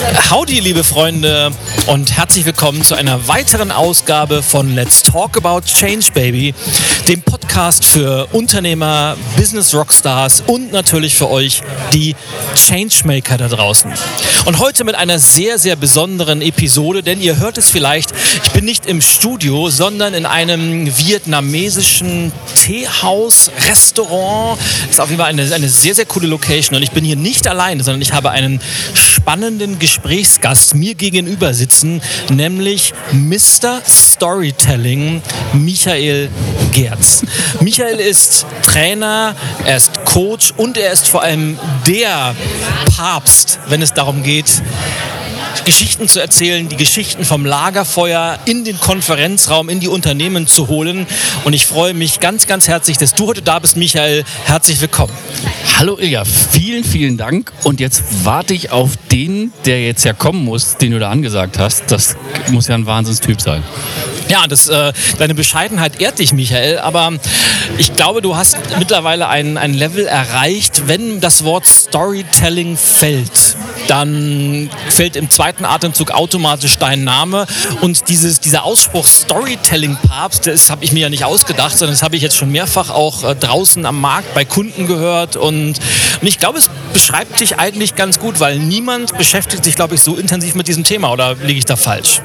[0.00, 1.50] Howdy, liebe Freunde,
[1.86, 6.54] und herzlich willkommen zu einer weiteren Ausgabe von Let's Talk About Change Baby,
[7.06, 12.16] dem Podcast für Unternehmer, Business Rockstars und natürlich für euch, die
[12.54, 13.92] Changemaker da draußen.
[14.46, 18.64] Und heute mit einer sehr, sehr besonderen Episode, denn ihr hört es vielleicht, ich bin
[18.64, 24.58] nicht im Studio, sondern in einem vietnamesischen Teehaus, Restaurant.
[24.84, 26.76] Das ist auf jeden Fall eine, eine sehr, sehr coole Location.
[26.76, 28.60] Und ich bin hier nicht alleine, sondern ich habe einen
[29.20, 33.82] spannenden Gesprächsgast mir gegenüber sitzen, nämlich Mr.
[33.86, 35.20] Storytelling,
[35.52, 36.30] Michael
[36.72, 37.22] Gerz.
[37.60, 39.36] Michael ist Trainer,
[39.66, 42.34] er ist Coach und er ist vor allem der
[42.96, 44.62] Papst, wenn es darum geht,
[45.64, 51.06] Geschichten zu erzählen, die Geschichten vom Lagerfeuer in den Konferenzraum, in die Unternehmen zu holen.
[51.44, 54.24] Und ich freue mich ganz, ganz herzlich, dass du heute da bist, Michael.
[54.44, 55.12] Herzlich willkommen.
[55.78, 57.52] Hallo Ilja, vielen, vielen Dank.
[57.64, 61.58] Und jetzt warte ich auf den, der jetzt ja kommen muss, den du da angesagt
[61.58, 61.84] hast.
[61.88, 62.16] Das
[62.50, 63.62] muss ja ein Wahnsinnstyp sein.
[64.28, 67.12] Ja, das, äh, deine Bescheidenheit ehrt dich, Michael, aber
[67.78, 73.56] ich glaube, du hast mittlerweile ein, ein Level erreicht, wenn das Wort Storytelling fällt,
[73.90, 77.46] dann fällt im zweiten Atemzug automatisch dein Name
[77.80, 82.14] und dieses, dieser Ausspruch Storytelling-Papst, das habe ich mir ja nicht ausgedacht, sondern das habe
[82.14, 85.80] ich jetzt schon mehrfach auch äh, draußen am Markt bei Kunden gehört und,
[86.20, 90.02] und ich glaube, es beschreibt dich eigentlich ganz gut, weil niemand beschäftigt sich, glaube ich,
[90.02, 92.22] so intensiv mit diesem Thema oder liege ich da falsch?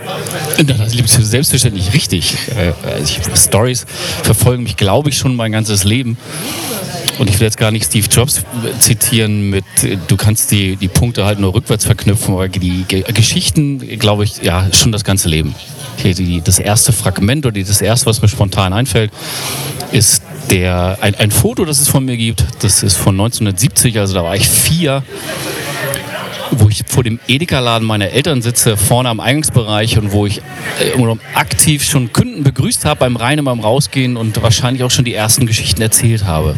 [0.63, 2.35] Das liegt selbstverständlich richtig.
[2.55, 3.85] Äh, ich, Stories
[4.21, 6.17] verfolgen mich, glaube ich, schon mein ganzes Leben.
[7.17, 8.43] Und ich will jetzt gar nicht Steve Jobs
[8.79, 9.63] zitieren mit,
[10.07, 14.67] du kannst die, die Punkte halt nur rückwärts verknüpfen, aber die Geschichten, glaube ich, ja,
[14.73, 15.55] schon das ganze Leben.
[16.43, 19.11] Das erste Fragment oder das erste, was mir spontan einfällt,
[19.91, 22.43] ist der, ein, ein Foto, das es von mir gibt.
[22.59, 25.03] Das ist von 1970, also da war ich vier
[26.51, 30.41] wo ich vor dem Edeka-Laden meiner Eltern sitze, vorne am Eingangsbereich und wo ich
[30.79, 35.05] äh, aktiv schon Kunden begrüßt habe beim Rein und beim Rausgehen und wahrscheinlich auch schon
[35.05, 36.55] die ersten Geschichten erzählt habe.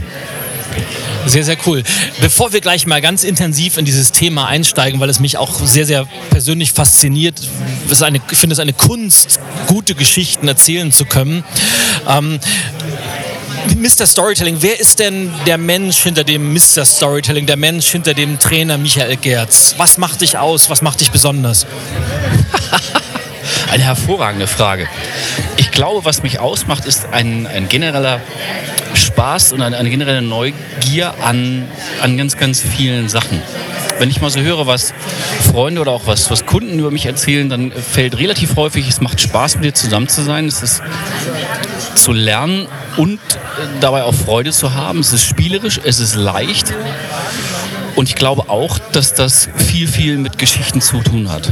[1.26, 1.84] Sehr, sehr cool.
[2.22, 5.86] Bevor wir gleich mal ganz intensiv in dieses Thema einsteigen, weil es mich auch sehr,
[5.86, 7.42] sehr persönlich fasziniert,
[7.90, 11.44] ist eine, ich finde es eine Kunst, gute Geschichten erzählen zu können.
[12.08, 12.40] Ähm,
[13.76, 14.08] Mr.
[14.08, 16.86] Storytelling, wer ist denn der Mensch hinter dem Mr.
[16.86, 19.76] Storytelling, der Mensch hinter dem Trainer Michael Gerz?
[19.78, 20.70] Was macht dich aus?
[20.70, 21.66] Was macht dich besonders?
[23.72, 24.88] Eine hervorragende Frage.
[25.78, 28.20] Ich glaube, was mich ausmacht, ist ein, ein genereller
[28.96, 31.68] Spaß und eine, eine generelle Neugier an,
[32.02, 33.40] an ganz, ganz vielen Sachen
[34.00, 34.94] wenn ich mal so höre, was
[35.52, 39.20] Freunde oder auch was, was Kunden über mich erzählen, dann fällt relativ häufig, es macht
[39.20, 40.46] Spaß, mit dir zusammen zu sein.
[40.46, 40.84] Es ist
[41.96, 42.68] zu lernen
[42.98, 43.20] und
[43.82, 45.00] dabei auch Freude zu haben.
[45.00, 46.74] Es ist spielerisch, es ist leicht.
[47.96, 51.52] Und ich glaube auch, dass das viel, viel mit Geschichten zu tun hat.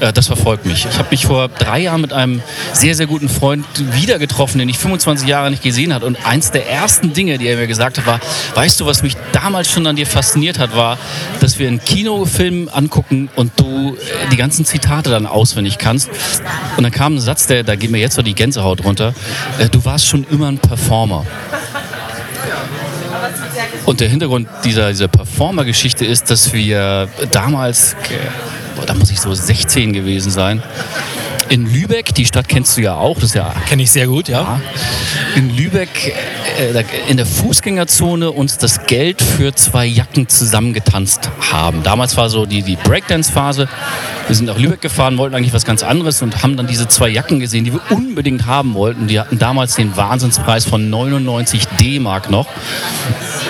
[0.00, 0.86] Äh, das verfolgt mich.
[0.90, 4.68] Ich habe mich vor drei Jahren mit einem sehr, sehr guten Freund wieder getroffen, den
[4.68, 6.06] ich 25 Jahre nicht gesehen habe.
[6.06, 8.20] Und eins der ersten Dinge, die er mir gesagt hat, war,
[8.54, 10.98] weißt du, was mich damals schon an dir fasziniert hat, war,
[11.40, 16.08] dass wir einen Kinofilm angucken und du äh, die ganzen Zitate dann auswendig kannst.
[16.76, 19.14] Und dann kam ein Satz, der, da geht mir jetzt so die Gänsehaut runter.
[19.58, 21.26] Äh, du warst schon immer ein Performer.
[23.86, 27.96] Und der Hintergrund dieser, dieser Performer-Geschichte ist, dass wir damals
[28.86, 30.62] da muss ich so 16 gewesen sein.
[31.50, 33.52] In Lübeck, die Stadt kennst du ja auch, das ja.
[33.68, 34.40] Kenne ich sehr gut, ja.
[34.40, 34.60] ja.
[35.34, 36.14] In Lübeck,
[36.60, 41.82] äh, in der Fußgängerzone uns das Geld für zwei Jacken zusammengetanzt haben.
[41.82, 43.68] Damals war so die, die Breakdance-Phase.
[44.28, 47.08] Wir sind nach Lübeck gefahren, wollten eigentlich was ganz anderes und haben dann diese zwei
[47.08, 49.08] Jacken gesehen, die wir unbedingt haben wollten.
[49.08, 52.46] Die hatten damals den Wahnsinnspreis von 99 D-Mark noch.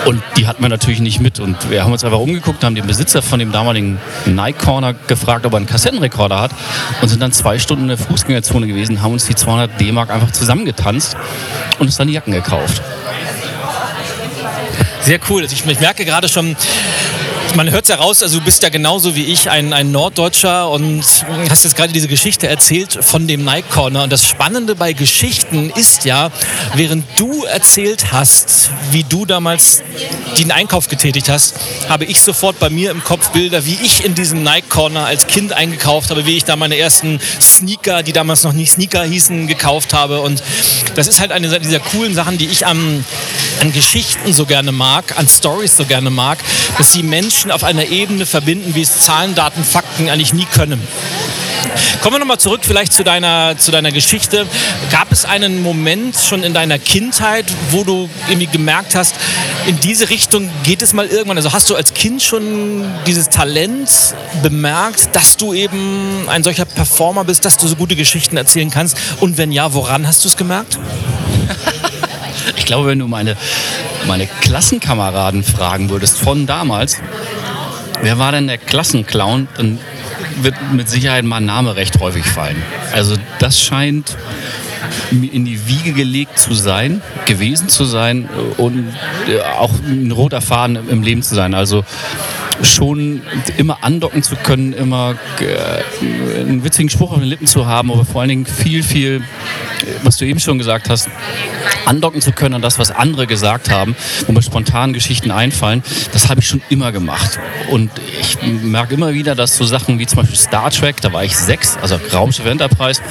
[0.05, 1.39] Und die hatten wir natürlich nicht mit.
[1.39, 5.45] Und wir haben uns einfach umgeguckt, haben den Besitzer von dem damaligen Nike Corner gefragt,
[5.45, 6.51] ob er einen Kassettenrekorder hat.
[7.03, 10.31] Und sind dann zwei Stunden in der Fußgängerzone gewesen, haben uns die 200 D-Mark einfach
[10.31, 11.15] zusammengetanzt
[11.79, 12.81] und uns dann die Jacken gekauft.
[15.01, 15.41] Sehr cool.
[15.41, 16.55] Also ich, ich merke gerade schon,
[17.55, 21.03] Man hört ja raus, also du bist ja genauso wie ich ein, ein Norddeutscher und
[21.49, 24.03] hast jetzt gerade diese Geschichte erzählt von dem Nike Corner.
[24.03, 26.31] Und das Spannende bei Geschichten ist ja,
[26.75, 29.83] während du erzählt hast, wie du damals
[30.37, 31.55] den Einkauf getätigt hast,
[31.89, 35.27] habe ich sofort bei mir im Kopf Bilder, wie ich in diesem Nike Corner als
[35.27, 39.47] Kind eingekauft habe, wie ich da meine ersten Sneaker, die damals noch nicht Sneaker hießen,
[39.47, 40.21] gekauft habe.
[40.21, 40.41] Und
[40.95, 43.03] das ist halt eine dieser coolen Sachen, die ich am,
[43.61, 46.39] an Geschichten so gerne mag, an Stories so gerne mag,
[46.79, 50.81] dass sie Menschen auf einer Ebene verbinden, wie es Zahlen, Daten, Fakten eigentlich nie können.
[52.01, 54.47] Kommen wir nochmal zurück vielleicht zu deiner, zu deiner Geschichte.
[54.89, 59.13] Gab es einen Moment schon in deiner Kindheit, wo du irgendwie gemerkt hast,
[59.67, 61.37] in diese Richtung geht es mal irgendwann?
[61.37, 67.25] Also hast du als Kind schon dieses Talent bemerkt, dass du eben ein solcher Performer
[67.25, 68.97] bist, dass du so gute Geschichten erzählen kannst?
[69.19, 70.79] Und wenn ja, woran hast du es gemerkt?
[72.57, 73.35] Ich glaube, wenn du meine,
[74.07, 76.97] meine Klassenkameraden fragen würdest von damals,
[78.01, 79.79] wer war denn der Klassenclown, dann
[80.41, 82.61] wird mit Sicherheit mein Name recht häufig fallen.
[82.93, 84.15] Also das scheint
[85.11, 88.27] in die Wiege gelegt zu sein, gewesen zu sein
[88.57, 88.93] und
[89.27, 91.53] äh, auch ein roter Faden im Leben zu sein.
[91.53, 91.83] Also
[92.63, 93.21] schon
[93.57, 98.05] immer andocken zu können, immer äh, einen witzigen Spruch auf den Lippen zu haben, aber
[98.05, 99.23] vor allen Dingen viel, viel,
[100.03, 101.09] was du eben schon gesagt hast,
[101.85, 103.95] andocken zu können an das, was andere gesagt haben,
[104.27, 107.39] wo mir spontan Geschichten einfallen, das habe ich schon immer gemacht.
[107.69, 111.23] Und ich merke immer wieder, dass so Sachen wie zum Beispiel Star Trek, da war
[111.23, 113.01] ich sechs, also Raumschiff Enterprise,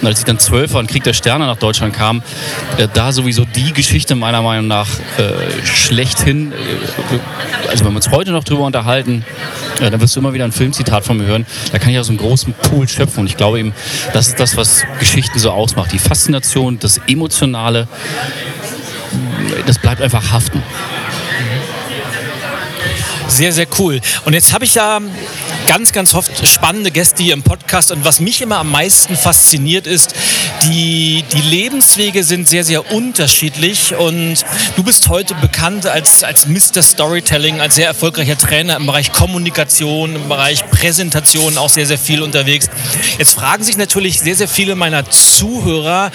[0.00, 2.22] und als ich dann zwölf war und Krieg der Sterne nach Deutschland kam,
[2.76, 4.88] äh, da sowieso die Geschichte meiner Meinung nach
[5.18, 10.20] äh, schlechthin, äh, also wenn wir uns heute noch drüber unterhalten, ja, dann wirst du
[10.20, 13.20] immer wieder ein Filmzitat von mir hören, da kann ich aus einem großen Pool schöpfen
[13.20, 13.74] und ich glaube eben,
[14.12, 17.88] das ist das, was Geschichten so ausmacht, die Faszination, das Emotionale,
[19.66, 20.62] das bleibt einfach haften.
[23.28, 24.00] Sehr, sehr cool.
[24.24, 25.00] Und jetzt habe ich ja
[25.68, 27.92] ganz, ganz oft spannende Gäste hier im Podcast.
[27.92, 30.14] Und was mich immer am meisten fasziniert ist,
[30.64, 33.94] die, die Lebenswege sind sehr, sehr unterschiedlich.
[33.94, 36.82] Und du bist heute bekannt als, als Mr.
[36.82, 42.22] Storytelling, als sehr erfolgreicher Trainer im Bereich Kommunikation, im Bereich Präsentation auch sehr, sehr viel
[42.22, 42.70] unterwegs.
[43.18, 46.10] Jetzt fragen sich natürlich sehr, sehr viele meiner Zuhörer,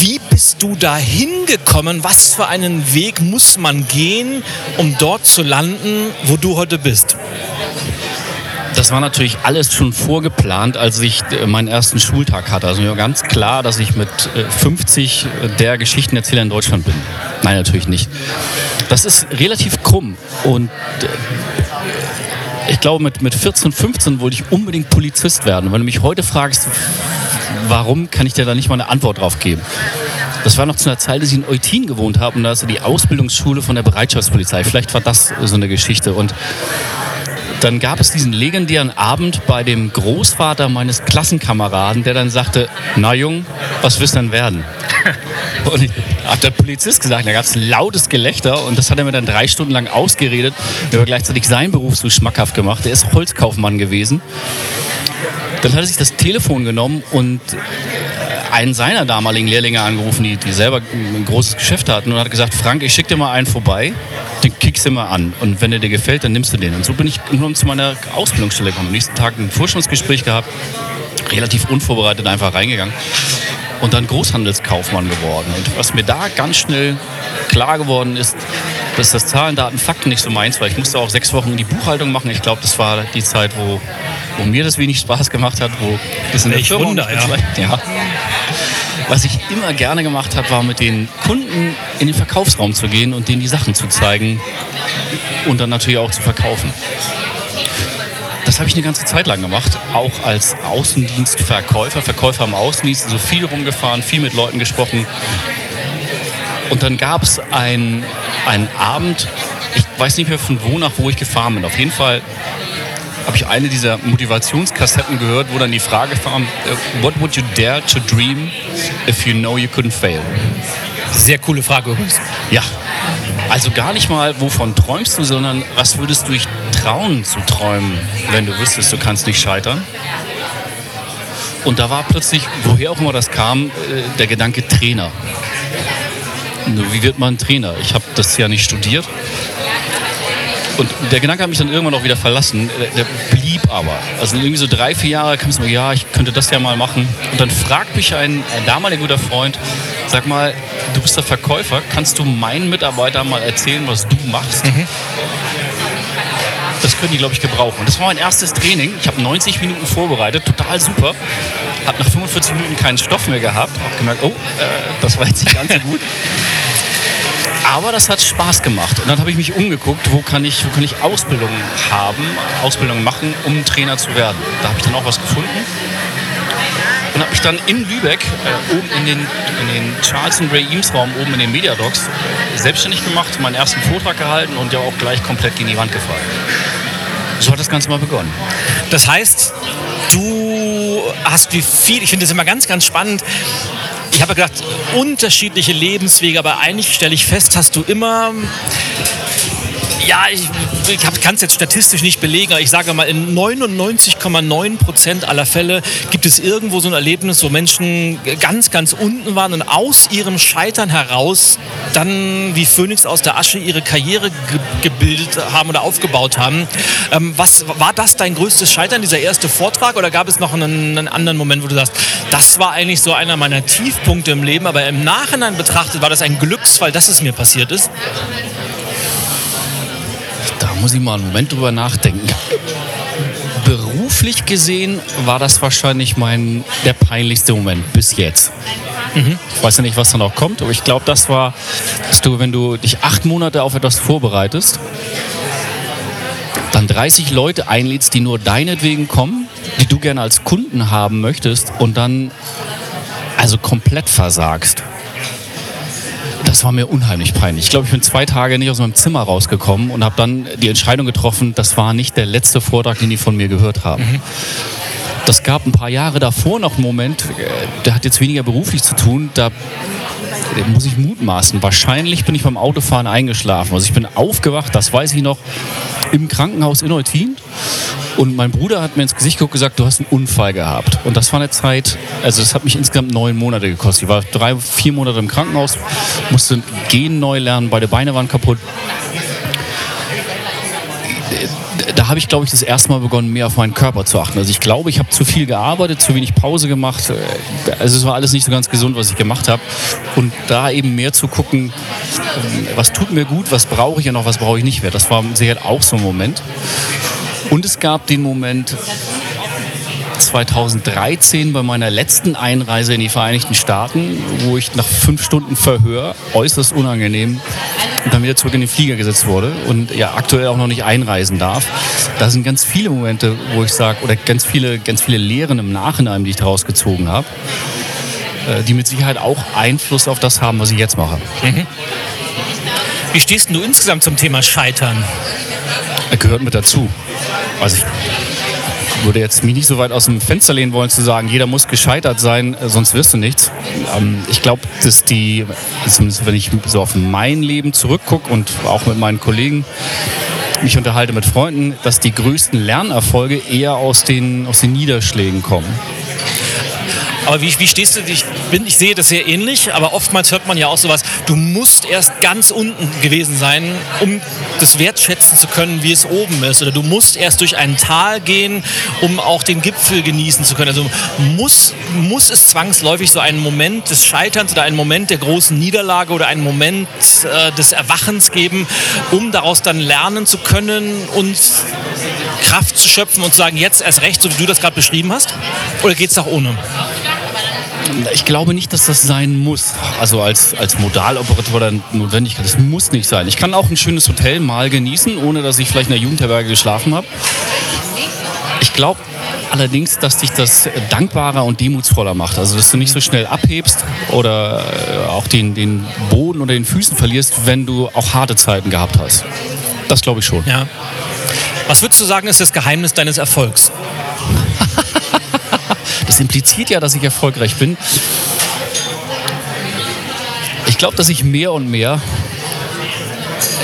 [0.00, 2.02] wie bist du da hingekommen?
[2.02, 4.42] Was für einen Weg muss man gehen,
[4.78, 7.16] um dort zu landen, wo du heute bist?
[8.78, 12.68] Das war natürlich alles schon vorgeplant, als ich äh, meinen ersten Schultag hatte.
[12.68, 16.94] Also mir war ganz klar, dass ich mit 50 äh, der Geschichtenerzähler in Deutschland bin.
[17.42, 18.08] Nein, natürlich nicht.
[18.88, 20.70] Das ist relativ krumm und
[21.02, 25.72] äh, ich glaube, mit, mit 14, 15 wollte ich unbedingt Polizist werden.
[25.72, 26.68] Wenn du mich heute fragst,
[27.66, 29.60] warum, kann ich dir da nicht mal eine Antwort drauf geben.
[30.44, 32.64] Das war noch zu einer Zeit, als ich in Eutin gewohnt habe und da ist
[32.70, 34.62] die Ausbildungsschule von der Bereitschaftspolizei.
[34.62, 36.14] Vielleicht war das so eine Geschichte.
[36.14, 36.32] Und
[37.60, 43.14] dann gab es diesen legendären Abend bei dem Großvater meines Klassenkameraden, der dann sagte, na
[43.14, 43.44] Jung,
[43.82, 44.64] was wirst du denn werden?
[45.72, 45.90] Und ich,
[46.26, 49.26] hat der Polizist gesagt, da gab es lautes Gelächter und das hat er mir dann
[49.26, 50.54] drei Stunden lang ausgeredet.
[50.92, 52.86] Er hat gleichzeitig seinen Beruf so schmackhaft gemacht.
[52.86, 54.20] Er ist Holzkaufmann gewesen.
[55.62, 57.40] Dann hat er sich das Telefon genommen und
[58.52, 62.54] einen seiner damaligen Lehrlinge angerufen, die, die selber ein großes Geschäft hatten und hat gesagt,
[62.54, 63.92] Frank, ich schicke dir mal einen vorbei,
[64.42, 66.74] den kickst du mal an und wenn der dir gefällt, dann nimmst du den.
[66.74, 68.88] Und so bin ich nur zu meiner Ausbildungsstelle gekommen.
[68.88, 70.48] Am nächsten Tag ein Forschungsgespräch gehabt,
[71.30, 72.94] relativ unvorbereitet einfach reingegangen
[73.80, 75.46] und dann Großhandelskaufmann geworden.
[75.56, 76.96] Und was mir da ganz schnell
[77.48, 78.36] klar geworden ist,
[78.96, 80.66] dass das Zahlen, Daten, Fakten nicht so meins war.
[80.66, 82.30] Ich musste auch sechs Wochen in die Buchhaltung machen.
[82.30, 83.80] Ich glaube, das war die Zeit, wo,
[84.38, 85.98] wo mir das wenig Spaß gemacht hat, wo
[86.32, 87.62] das in der Firma Wunder, ja.
[87.62, 87.78] ja.
[89.08, 93.14] Was ich immer gerne gemacht habe, war mit den Kunden in den Verkaufsraum zu gehen
[93.14, 94.40] und denen die Sachen zu zeigen
[95.46, 96.72] und dann natürlich auch zu verkaufen.
[98.48, 103.18] Das habe ich eine ganze Zeit lang gemacht, auch als Außendienstverkäufer, Verkäufer im Außendienst, also
[103.18, 105.06] viel rumgefahren, viel mit Leuten gesprochen.
[106.70, 108.06] Und dann gab es einen,
[108.78, 109.28] Abend,
[109.74, 111.64] ich weiß nicht mehr von wo nach wo ich gefahren bin.
[111.66, 112.22] Auf jeden Fall
[113.26, 117.42] habe ich eine dieser Motivationskassetten gehört, wo dann die Frage kam, äh, what would you
[117.54, 118.50] dare to dream
[119.06, 120.22] if you know you couldn't fail?
[121.12, 122.18] Sehr coole Frage übrigens.
[122.50, 122.62] Ja,
[123.48, 127.98] also gar nicht mal, wovon träumst du, sondern was würdest du dich trauen zu träumen,
[128.30, 129.82] wenn du wüsstest, du kannst nicht scheitern?
[131.64, 133.70] Und da war plötzlich, woher auch immer das kam, äh,
[134.18, 135.10] der Gedanke Trainer.
[136.92, 137.74] Wie wird man Trainer?
[137.80, 139.06] Ich habe das ja nicht studiert.
[140.76, 142.70] Und der Gedanke hat mich dann irgendwann auch wieder verlassen.
[142.96, 143.98] Der, blieb aber.
[144.20, 146.76] Also irgendwie so drei, vier Jahre kam es mir, ja, ich könnte das ja mal
[146.76, 147.08] machen.
[147.32, 149.58] Und dann fragt mich ein, ein damaliger guter Freund,
[150.06, 150.54] sag mal,
[150.94, 154.64] du bist der Verkäufer, kannst du meinen Mitarbeitern mal erzählen, was du machst?
[154.64, 154.86] Mhm.
[156.82, 157.80] Das können die, glaube ich, gebrauchen.
[157.80, 158.94] Und das war mein erstes Training.
[159.00, 161.14] Ich habe 90 Minuten vorbereitet, total super.
[161.86, 163.72] Habe nach 45 Minuten keinen Stoff mehr gehabt.
[163.82, 164.32] Habe gemerkt, oh, äh,
[165.00, 166.00] das war jetzt nicht ganz so gut.
[167.64, 168.98] Aber das hat Spaß gemacht.
[169.00, 171.50] Und dann habe ich mich umgeguckt, wo kann ich, wo kann ich Ausbildung
[171.90, 172.24] haben,
[172.62, 174.38] Ausbildung machen, um Trainer zu werden.
[174.62, 175.48] Da habe ich dann auch was gefunden.
[177.18, 180.64] Und habe mich dann in Lübeck, äh, oben in den, in den Charles and Ray
[180.70, 184.78] Eames Raum, oben in den Mediadocs, äh, selbstständig gemacht, meinen ersten Vortrag gehalten und ja
[184.78, 186.22] auch gleich komplett gegen die Wand gefallen.
[187.40, 188.32] So hat das Ganze mal begonnen.
[188.92, 189.52] Das heißt,
[190.12, 193.24] du hast wie viel, ich finde das immer ganz, ganz spannend,
[194.12, 194.52] ich habe gedacht,
[194.94, 198.32] unterschiedliche Lebenswege, aber eigentlich stelle ich fest, hast du immer
[200.08, 200.40] ja, ich,
[200.88, 205.44] ich kann es jetzt statistisch nicht belegen, aber ich sage mal, in 99,9 Prozent aller
[205.44, 210.08] Fälle gibt es irgendwo so ein Erlebnis, wo Menschen ganz, ganz unten waren und aus
[210.10, 211.58] ihrem Scheitern heraus
[211.92, 216.66] dann wie Phönix aus der Asche ihre Karriere ge gebildet haben oder aufgebaut haben.
[217.12, 220.96] Ähm, was war das dein größtes Scheitern, dieser erste Vortrag, oder gab es noch einen,
[220.96, 221.92] einen anderen Moment, wo du sagst,
[222.30, 226.22] das war eigentlich so einer meiner Tiefpunkte im Leben, aber im Nachhinein betrachtet war das
[226.22, 227.90] ein Glücksfall, dass es mir passiert ist?
[230.80, 232.26] Muss ich mal einen Moment drüber nachdenken.
[233.64, 238.52] Beruflich gesehen war das wahrscheinlich mein der peinlichste Moment bis jetzt.
[239.14, 239.38] Mhm.
[239.54, 241.54] Ich weiß ja nicht, was da noch kommt, aber ich glaube, das war,
[242.08, 244.78] dass du, wenn du dich acht Monate auf etwas vorbereitest,
[246.72, 249.48] dann 30 Leute einlädst, die nur deinetwegen kommen,
[249.80, 252.30] die du gerne als Kunden haben möchtest und dann
[253.36, 254.82] also komplett versagst.
[256.44, 257.66] Das war mir unheimlich peinlich.
[257.66, 260.68] Ich glaube, ich bin zwei Tage nicht aus meinem Zimmer rausgekommen und habe dann die
[260.68, 264.04] Entscheidung getroffen, das war nicht der letzte Vortrag, den die von mir gehört haben.
[264.12, 264.20] Mhm.
[265.26, 268.82] Das gab ein paar Jahre davor noch einen Moment, äh, der hat jetzt weniger beruflich
[268.82, 269.50] zu tun, da
[270.72, 271.62] muss ich mutmaßen.
[271.62, 273.74] Wahrscheinlich bin ich beim Autofahren eingeschlafen.
[273.74, 275.38] Also ich bin aufgewacht, das weiß ich noch,
[276.12, 277.36] im Krankenhaus in Eutin
[278.16, 280.98] und mein Bruder hat mir ins Gesicht geguckt und gesagt, du hast einen Unfall gehabt.
[281.04, 284.04] Und das war eine Zeit, also es hat mich insgesamt neun Monate gekostet.
[284.04, 285.78] Ich war drei, vier Monate im Krankenhaus,
[286.30, 288.58] musste gehen neu lernen, beide Beine waren kaputt
[291.98, 294.38] da habe ich, glaube ich, das erste Mal begonnen, mehr auf meinen Körper zu achten.
[294.38, 297.12] Also ich glaube, ich habe zu viel gearbeitet, zu wenig Pause gemacht.
[297.80, 299.60] Also es war alles nicht so ganz gesund, was ich gemacht habe.
[300.14, 301.72] Und da eben mehr zu gucken,
[302.76, 304.92] was tut mir gut, was brauche ich und auch was brauche ich nicht mehr.
[304.92, 306.40] Das war sicher auch so ein Moment.
[307.50, 308.76] Und es gab den Moment
[310.18, 316.14] 2013 bei meiner letzten Einreise in die Vereinigten Staaten, wo ich nach fünf Stunden Verhör
[316.34, 317.40] äußerst unangenehm
[318.10, 321.38] dann wieder zurück in den Flieger gesetzt wurde und ja aktuell auch noch nicht einreisen
[321.38, 321.66] darf.
[322.18, 325.72] Da sind ganz viele Momente, wo ich sage, oder ganz viele, ganz viele Lehren im
[325.72, 327.26] Nachhinein, die ich daraus gezogen habe,
[328.48, 331.18] äh, die mit Sicherheit auch Einfluss auf das haben, was ich jetzt mache.
[331.42, 331.66] Mhm.
[333.12, 335.02] Wie stehst du insgesamt zum Thema Scheitern?
[336.10, 336.88] Er gehört mit dazu.
[337.60, 337.84] Also ich
[339.04, 341.68] würde jetzt mich nicht so weit aus dem Fenster lehnen wollen, zu sagen, jeder muss
[341.68, 343.50] gescheitert sein, äh, sonst wirst du nichts.
[343.96, 345.46] Ähm, ich glaube, dass die,
[345.86, 349.64] zumindest wenn ich so auf mein Leben zurückgucke und auch mit meinen Kollegen,
[350.62, 355.66] mich unterhalte mit Freunden, dass die größten Lernerfolge eher aus den, aus den Niederschlägen kommen.
[357.26, 358.00] Aber wie, wie stehst du?
[358.06, 361.36] Ich, bin, ich sehe das sehr ähnlich, aber oftmals hört man ja auch sowas, du
[361.36, 364.20] musst erst ganz unten gewesen sein, um
[364.60, 366.62] das wertschätzen zu können, wie es oben ist.
[366.62, 368.64] Oder du musst erst durch ein Tal gehen,
[369.00, 370.68] um auch den Gipfel genießen zu können.
[370.68, 370.86] Also
[371.36, 376.12] muss, muss es zwangsläufig so einen Moment des Scheiterns oder einen Moment der großen Niederlage
[376.12, 376.88] oder einen Moment
[377.24, 378.66] äh, des Erwachens geben,
[379.10, 381.38] um daraus dann lernen zu können und
[382.42, 385.12] Kraft zu schöpfen und zu sagen, jetzt erst recht, so wie du das gerade beschrieben
[385.12, 385.34] hast?
[385.82, 386.56] Oder geht es auch ohne?
[388.12, 389.74] Ich glaube nicht, dass das sein muss.
[390.00, 392.44] Also als, als Modaloperator oder Notwendigkeit.
[392.44, 393.28] Das muss nicht sein.
[393.28, 396.48] Ich kann auch ein schönes Hotel mal genießen, ohne dass ich vielleicht in der Jugendherberge
[396.48, 397.06] geschlafen habe.
[398.60, 399.00] Ich glaube
[399.50, 402.38] allerdings, dass dich das dankbarer und demutsvoller macht.
[402.38, 406.64] Also dass du nicht so schnell abhebst oder äh, auch den, den Boden oder den
[406.64, 409.24] Füßen verlierst, wenn du auch harte Zeiten gehabt hast.
[409.88, 410.44] Das glaube ich schon.
[410.46, 410.66] Ja.
[411.66, 413.70] Was würdest du sagen, ist das Geheimnis deines Erfolgs?
[416.08, 417.76] Das impliziert ja, dass ich erfolgreich bin.
[420.66, 422.00] Ich glaube, dass ich mehr und mehr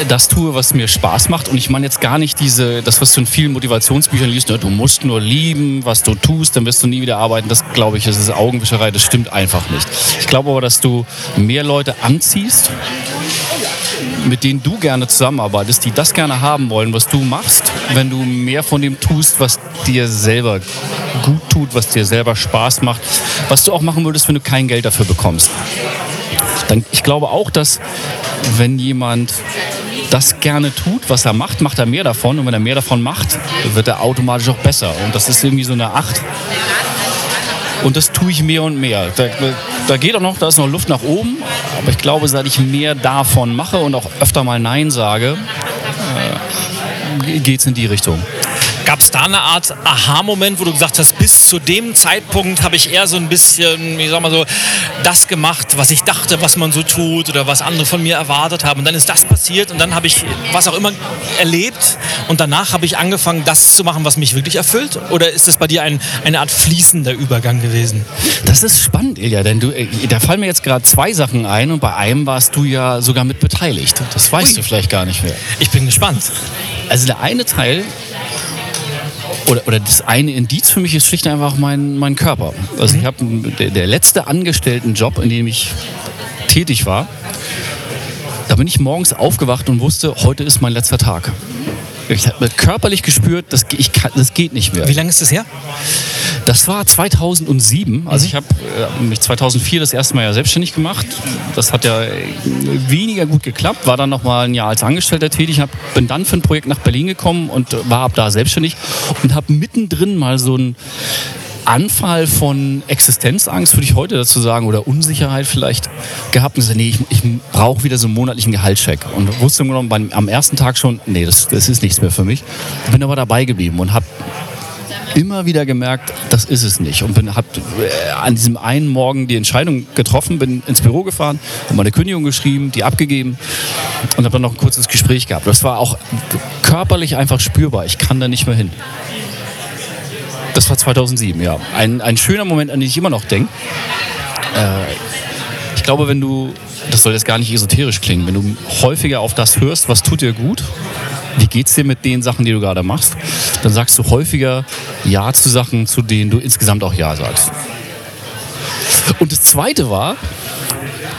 [0.09, 1.49] das tue, was mir Spaß macht.
[1.49, 4.59] Und ich meine jetzt gar nicht diese, das, was du in vielen Motivationsbüchern liest, ne,
[4.59, 7.49] du musst nur lieben, was du tust, dann wirst du nie wieder arbeiten.
[7.49, 9.87] Das glaube ich, das ist Augenwischerei, das stimmt einfach nicht.
[10.19, 12.71] Ich glaube aber, dass du mehr Leute anziehst,
[14.27, 18.17] mit denen du gerne zusammenarbeitest, die das gerne haben wollen, was du machst, wenn du
[18.17, 20.61] mehr von dem tust, was dir selber
[21.23, 23.03] gut tut, was dir selber Spaß macht,
[23.49, 25.51] was du auch machen würdest, wenn du kein Geld dafür bekommst
[26.69, 27.81] Dann, ich glaube auch, dass
[28.57, 29.33] wenn jemand
[30.11, 32.39] das gerne tut, was er macht, macht er mehr davon.
[32.39, 33.39] Und wenn er mehr davon macht,
[33.75, 34.95] wird er automatisch auch besser.
[35.05, 36.21] Und das ist irgendwie so eine Acht.
[37.85, 39.13] Und das tue ich mehr und mehr.
[39.15, 39.29] Da,
[39.87, 41.37] da geht auch noch, da ist noch Luft nach oben.
[41.79, 45.37] Aber ich glaube, seit ich mehr davon mache und auch öfter mal Nein sage,
[47.27, 48.21] äh, geht es in die Richtung.
[48.85, 52.77] Gab es da eine Art Aha-Moment, wo du gesagt hast, bis zu dem Zeitpunkt habe
[52.77, 54.45] ich eher so ein bisschen, wie sag mal so,
[55.03, 58.65] das gemacht, was ich dachte, was man so tut oder was andere von mir erwartet
[58.65, 58.81] haben.
[58.81, 60.93] Und dann ist das passiert und dann habe ich was auch immer
[61.39, 61.99] erlebt
[62.29, 64.99] und danach habe ich angefangen, das zu machen, was mich wirklich erfüllt?
[65.11, 68.05] Oder ist das bei dir ein, eine Art fließender Übergang gewesen?
[68.45, 71.71] Das ist spannend, Ilja, denn du, äh, da fallen mir jetzt gerade zwei Sachen ein
[71.71, 74.03] und bei einem warst du ja sogar mit beteiligt.
[74.13, 74.55] Das weißt Ui.
[74.57, 75.35] du vielleicht gar nicht mehr.
[75.59, 76.23] Ich bin gespannt.
[76.89, 77.85] Also der eine Teil
[79.49, 82.53] oder, oder das eine Indiz für mich ist schlicht einfach mein, mein Körper.
[82.79, 83.25] Also ich habe
[83.59, 85.71] der, der letzte Angestelltenjob, in dem ich
[86.49, 87.09] tätig war,
[88.49, 91.33] da bin ich morgens aufgewacht und wusste, heute ist mein letzter Tag.
[92.09, 94.87] Ich habe körperlich gespürt, das, ich kann, das geht nicht mehr.
[94.89, 95.47] Wie lange ist das her?
[96.45, 98.07] Das war 2007.
[98.07, 98.47] Also ich habe
[98.79, 101.07] äh, mich 2004 das erste Mal ja selbstständig gemacht.
[101.55, 102.03] Das hat ja
[102.89, 103.87] weniger gut geklappt.
[103.87, 105.61] War dann noch mal ein Jahr als Angestellter tätig.
[105.61, 108.77] Hab, bin dann für ein Projekt nach Berlin gekommen und war ab da selbstständig
[109.23, 110.77] und habe mittendrin mal so ein
[111.65, 115.89] Anfall von Existenzangst, würde ich heute dazu sagen, oder Unsicherheit vielleicht
[116.31, 117.23] gehabt und gesagt, nee, ich, ich
[117.53, 119.01] brauche wieder so einen monatlichen Gehaltscheck.
[119.17, 122.11] Und wusste im Grunde beim, am ersten Tag schon, nee, das, das ist nichts mehr
[122.11, 122.45] für mich.
[122.93, 124.05] Bin aber dabei geblieben und habe
[125.15, 127.03] immer wieder gemerkt, das ist es nicht.
[127.03, 127.47] Und bin, habe
[127.81, 132.25] äh, an diesem einen Morgen die Entscheidung getroffen, bin ins Büro gefahren, habe meine Kündigung
[132.25, 133.39] geschrieben, die abgegeben
[134.17, 135.47] und habe dann noch ein kurzes Gespräch gehabt.
[135.47, 135.99] Das war auch
[136.63, 137.85] körperlich einfach spürbar.
[137.85, 138.71] Ich kann da nicht mehr hin.
[140.55, 141.59] Das war 2007, ja.
[141.77, 143.49] Ein, ein schöner Moment, an den ich immer noch denke.
[144.57, 144.93] Äh,
[145.77, 146.55] ich glaube, wenn du,
[146.91, 150.23] das soll jetzt gar nicht esoterisch klingen, wenn du häufiger auf das hörst, was tut
[150.23, 150.63] dir gut,
[151.39, 153.17] wie geht es dir mit den Sachen, die du gerade machst,
[153.63, 154.65] dann sagst du häufiger
[155.05, 157.51] Ja zu Sachen, zu denen du insgesamt auch Ja sagst.
[159.19, 160.17] Und das Zweite war,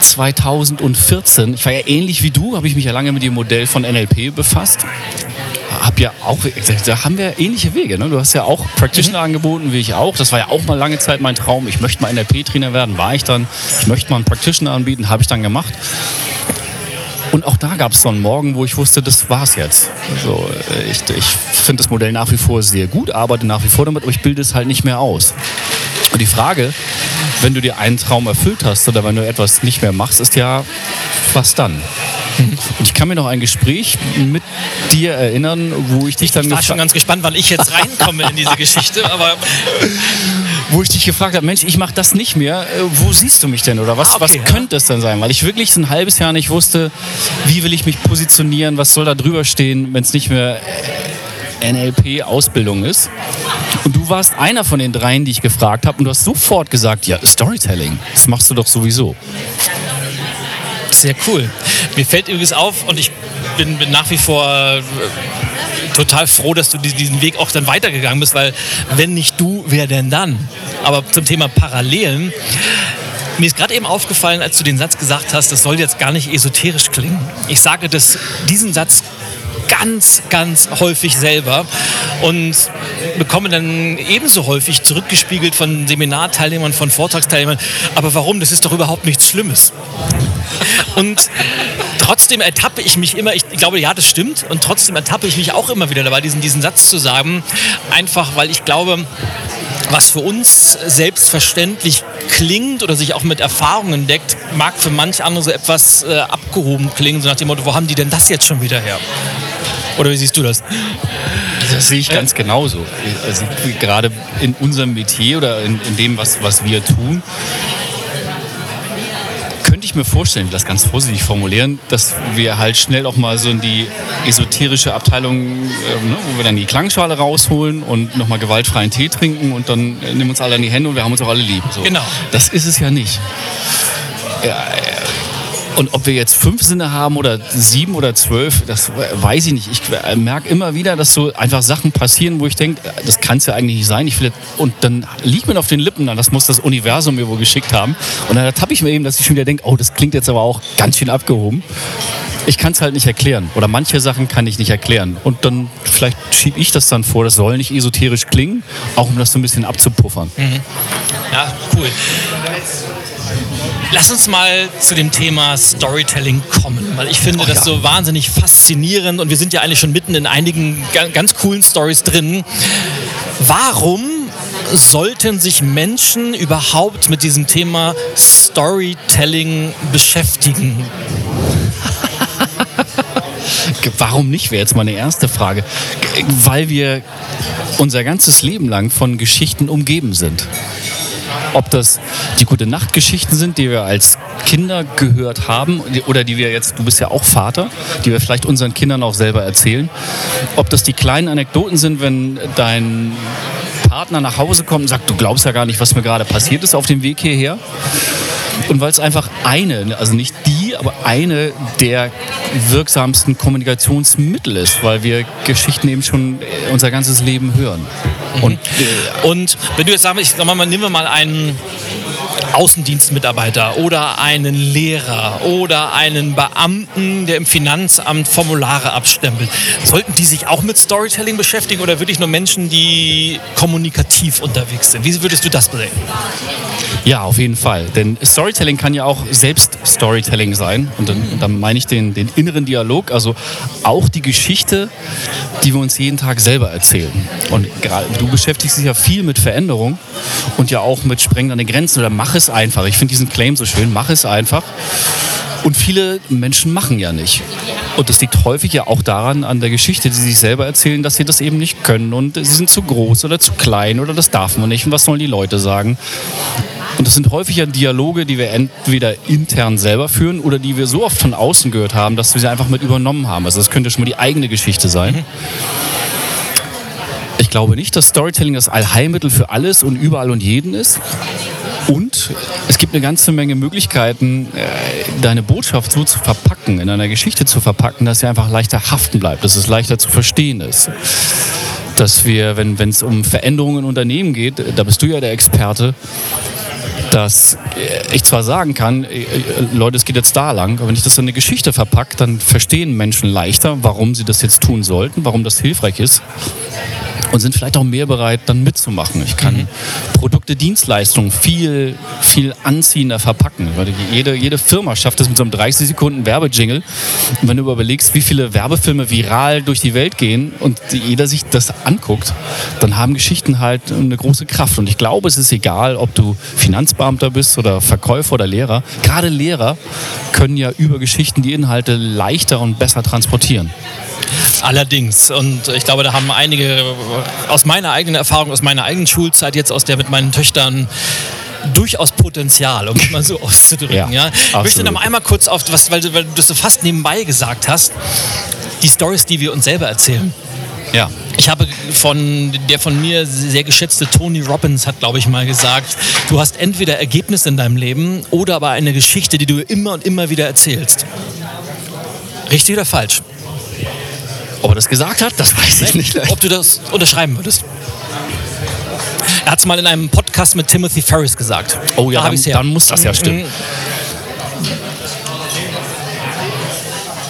[0.00, 3.66] 2014, ich war ja ähnlich wie du, habe ich mich ja lange mit dem Modell
[3.66, 4.84] von NLP befasst
[5.86, 6.38] habe ja auch,
[6.84, 7.98] da haben wir ähnliche Wege.
[7.98, 8.08] Ne?
[8.08, 9.24] Du hast ja auch Practitioner mhm.
[9.24, 10.16] angeboten, wie ich auch.
[10.16, 11.68] Das war ja auch mal lange Zeit mein Traum.
[11.68, 13.46] Ich möchte mal NLP-Trainer werden, war ich dann.
[13.80, 15.72] Ich möchte mal einen Practitioner anbieten, habe ich dann gemacht.
[17.32, 19.90] Und auch da gab es so einen Morgen, wo ich wusste, das war's jetzt.
[20.14, 20.48] Also
[20.90, 24.02] ich, ich finde das Modell nach wie vor sehr gut, arbeite nach wie vor damit,
[24.02, 25.34] aber ich bilde es halt nicht mehr aus.
[26.12, 26.72] Und die Frage,
[27.42, 30.36] wenn du dir einen Traum erfüllt hast oder wenn du etwas nicht mehr machst, ist
[30.36, 30.64] ja,
[31.34, 31.80] was dann?
[32.38, 34.42] Und ich kann mir noch ein Gespräch mit
[34.92, 36.44] dir erinnern, wo ich dich dann.
[36.46, 39.36] Ich war schon ganz gespannt, wann ich jetzt reinkomme in diese Geschichte, aber.
[40.70, 42.62] Wo ich dich gefragt habe, Mensch, ich mache das nicht mehr.
[42.62, 43.78] Äh, wo siehst du mich denn?
[43.78, 45.20] Oder was, ah, okay, was könnte es denn sein?
[45.20, 46.90] Weil ich wirklich so ein halbes Jahr nicht wusste,
[47.46, 50.60] wie will ich mich positionieren, was soll da drüber stehen, wenn es nicht mehr
[51.62, 53.10] NLP-Ausbildung ist.
[53.84, 56.70] Und du warst einer von den dreien, die ich gefragt habe, und du hast sofort
[56.70, 59.14] gesagt, ja, Storytelling, das machst du doch sowieso.
[60.90, 61.48] Sehr cool.
[61.96, 63.10] Mir fällt übrigens auf, und ich
[63.56, 64.82] bin, bin nach wie vor äh,
[65.94, 68.54] total froh, dass du diesen Weg auch dann weitergegangen bist, weil
[68.96, 70.38] wenn nicht du, wer denn dann?
[70.84, 72.32] Aber zum Thema Parallelen.
[73.38, 76.10] Mir ist gerade eben aufgefallen, als du den Satz gesagt hast, das soll jetzt gar
[76.10, 77.20] nicht esoterisch klingen.
[77.48, 79.02] Ich sage das, diesen Satz
[79.68, 81.66] ganz, ganz häufig selber
[82.22, 82.54] und
[83.18, 87.58] bekomme dann ebenso häufig zurückgespiegelt von Seminarteilnehmern, von Vortragsteilnehmern.
[87.94, 88.40] Aber warum?
[88.40, 89.72] Das ist doch überhaupt nichts Schlimmes.
[90.94, 91.28] Und
[92.06, 95.52] trotzdem ertappe ich mich immer, ich glaube, ja, das stimmt, und trotzdem ertappe ich mich
[95.52, 97.42] auch immer wieder dabei, diesen, diesen Satz zu sagen,
[97.90, 99.04] einfach weil ich glaube,
[99.90, 105.42] was für uns selbstverständlich klingt oder sich auch mit Erfahrungen deckt, mag für manch andere
[105.42, 108.46] so etwas äh, abgehoben klingen, so nach dem Motto, wo haben die denn das jetzt
[108.46, 109.00] schon wieder her?
[109.98, 110.62] Oder wie siehst du das?
[111.72, 112.86] Das sehe ich ganz genauso.
[113.26, 113.44] Also
[113.80, 117.22] gerade in unserem Metier oder in, in dem, was, was wir tun,
[119.96, 123.86] mir vorstellen, das ganz vorsichtig formulieren, dass wir halt schnell auch mal so in die
[124.26, 129.52] esoterische Abteilung, äh, ne, wo wir dann die Klangschale rausholen und nochmal gewaltfreien Tee trinken
[129.52, 131.62] und dann nehmen uns alle in die Hände und wir haben uns auch alle lieb.
[131.70, 131.82] So.
[131.82, 132.04] Genau.
[132.30, 133.20] Das ist es ja nicht.
[134.44, 134.64] Ja,
[135.76, 139.68] und ob wir jetzt fünf Sinne haben oder sieben oder zwölf, das weiß ich nicht.
[139.70, 139.82] Ich
[140.16, 143.54] merke immer wieder, dass so einfach Sachen passieren, wo ich denke, das kann es ja
[143.54, 144.06] eigentlich nicht sein.
[144.06, 147.38] Ich will, und dann liegt mir auf den Lippen, das muss das Universum mir wohl
[147.38, 147.94] geschickt haben.
[148.28, 150.28] Und dann ertappe ich mir eben, dass ich schon wieder denke, oh, das klingt jetzt
[150.28, 151.62] aber auch ganz schön abgehoben.
[152.46, 153.50] Ich kann es halt nicht erklären.
[153.54, 155.16] Oder manche Sachen kann ich nicht erklären.
[155.24, 158.62] Und dann vielleicht schiebe ich das dann vor, das soll nicht esoterisch klingen,
[158.94, 160.30] auch um das so ein bisschen abzupuffern.
[160.36, 160.60] Mhm.
[161.32, 161.88] Ja, cool.
[163.92, 167.64] Lass uns mal zu dem Thema Storytelling kommen, weil ich finde Oh, das ja.
[167.64, 171.62] so wahnsinnig faszinierend und wir sind ja eigentlich schon mitten in einigen ga- ganz coolen
[171.62, 172.44] Stories drin.
[173.40, 174.02] Warum
[174.74, 180.84] sollten sich Menschen überhaupt mit diesem Thema Storytelling beschäftigen?
[183.98, 185.64] Warum nicht, wäre jetzt meine erste Frage.
[186.28, 187.02] Weil wir
[187.78, 190.46] unser ganzes Leben lang von Geschichten umgeben sind.
[191.52, 192.00] Ob das
[192.40, 196.84] die gute Nachtgeschichten sind, die wir als Kinder gehört haben oder die wir jetzt, du
[196.84, 197.68] bist ja auch Vater,
[198.04, 199.88] die wir vielleicht unseren Kindern auch selber erzählen.
[200.56, 203.12] Ob das die kleinen Anekdoten sind, wenn dein
[203.88, 206.64] Partner nach Hause kommt und sagt, du glaubst ja gar nicht, was mir gerade passiert
[206.64, 207.58] ist auf dem Weg hierher.
[208.68, 212.10] Und weil es einfach eine, also nicht die, aber eine der
[212.70, 217.86] wirksamsten Kommunikationsmittel ist, weil wir Geschichten eben schon äh, unser ganzes Leben hören.
[218.42, 221.58] Und äh, Und wenn du jetzt sagst, ich mal, nehmen wir mal einen
[222.56, 229.50] Außendienstmitarbeiter oder einen Lehrer oder einen Beamten, der im Finanzamt Formulare abstempelt.
[229.84, 235.04] Sollten die sich auch mit Storytelling beschäftigen oder wirklich nur Menschen, die kommunikativ unterwegs sind?
[235.04, 235.90] Wie würdest du das sehen?
[237.04, 237.84] Ja, auf jeden Fall.
[237.94, 240.90] Denn Storytelling kann ja auch selbst Storytelling sein.
[240.98, 243.36] Und dann, dann meine ich den, den inneren Dialog, also
[243.84, 244.88] auch die Geschichte,
[245.62, 247.12] die wir uns jeden Tag selber erzählen.
[247.50, 249.98] Und gerade du beschäftigst dich ja viel mit Veränderung
[250.56, 252.86] und ja auch mit Sprengen an den Grenzen oder mach es einfach.
[252.86, 254.62] Ich finde diesen Claim so schön, mach es einfach.
[255.64, 257.42] Und viele Menschen machen ja nicht.
[257.96, 261.02] Und das liegt häufig ja auch daran, an der Geschichte, die sie sich selber erzählen,
[261.02, 262.12] dass sie das eben nicht können.
[262.12, 264.86] Und sie sind zu groß oder zu klein oder das darf man nicht.
[264.86, 265.98] Und was sollen die Leute sagen?
[266.98, 270.86] Und das sind häufig ja Dialoge, die wir entweder intern selber führen oder die wir
[270.86, 273.44] so oft von außen gehört haben, dass wir sie einfach mit übernommen haben.
[273.44, 275.24] Also das könnte schon mal die eigene Geschichte sein.
[277.38, 281.00] Ich glaube nicht, dass Storytelling das Allheilmittel für alles und überall und jeden ist.
[281.88, 282.30] Und
[282.68, 284.66] es gibt eine ganze Menge Möglichkeiten, äh,
[285.22, 289.20] deine Botschaft so zu verpacken, in einer Geschichte zu verpacken, dass sie einfach leichter haften
[289.20, 290.90] bleibt, dass es leichter zu verstehen ist.
[291.96, 295.94] Dass wir, wenn es um Veränderungen in Unternehmen geht, da bist du ja der Experte,
[297.10, 299.24] dass äh, ich zwar sagen kann, äh,
[299.72, 302.40] Leute, es geht jetzt da lang, aber wenn ich das in eine Geschichte verpacke, dann
[302.40, 306.22] verstehen Menschen leichter, warum sie das jetzt tun sollten, warum das hilfreich ist
[307.32, 309.22] und sind vielleicht auch mehr bereit, dann mitzumachen.
[309.22, 309.68] Ich kann
[310.14, 313.68] Produkte, Dienstleistungen viel, viel anziehender verpacken.
[314.12, 316.82] Jede, jede Firma schafft es mit so einem 30 Sekunden Werbejingle.
[317.42, 321.44] Und wenn du überlegst, wie viele Werbefilme viral durch die Welt gehen und jeder sich
[321.44, 322.32] das anguckt,
[322.80, 324.78] dann haben Geschichten halt eine große Kraft.
[324.78, 328.82] Und ich glaube, es ist egal, ob du Finanzbeamter bist oder Verkäufer oder Lehrer.
[329.02, 329.76] Gerade Lehrer
[330.32, 333.70] können ja über Geschichten die Inhalte leichter und besser transportieren.
[334.62, 335.30] Allerdings.
[335.30, 336.82] Und ich glaube, da haben einige
[337.48, 340.88] aus meiner eigenen Erfahrung, aus meiner eigenen Schulzeit, jetzt aus der mit meinen Töchtern,
[341.74, 343.96] durchaus Potenzial, um es mal so auszudrücken.
[343.96, 346.46] Ja, Ja, Ich möchte noch mal einmal kurz auf, was, weil, du- weil du das
[346.46, 347.92] so fast nebenbei gesagt hast,
[348.82, 350.32] die Stories, die wir uns selber erzählen.
[350.92, 351.10] Ja.
[351.36, 355.96] Ich habe von der von mir sehr geschätzte Tony Robbins hat, glaube ich, mal gesagt,
[356.28, 360.04] du hast entweder Ergebnisse in deinem Leben oder aber eine Geschichte, die du immer und
[360.06, 361.04] immer wieder erzählst.
[362.50, 363.20] Richtig oder falsch?
[364.62, 366.30] Ob er das gesagt hat, das weiß ich nicht.
[366.30, 367.64] Ob du das unterschreiben würdest.
[369.44, 371.78] Er hat es mal in einem Podcast mit Timothy Ferris gesagt.
[371.96, 373.44] Oh ja, Da dann, dann muss das ja stimmen.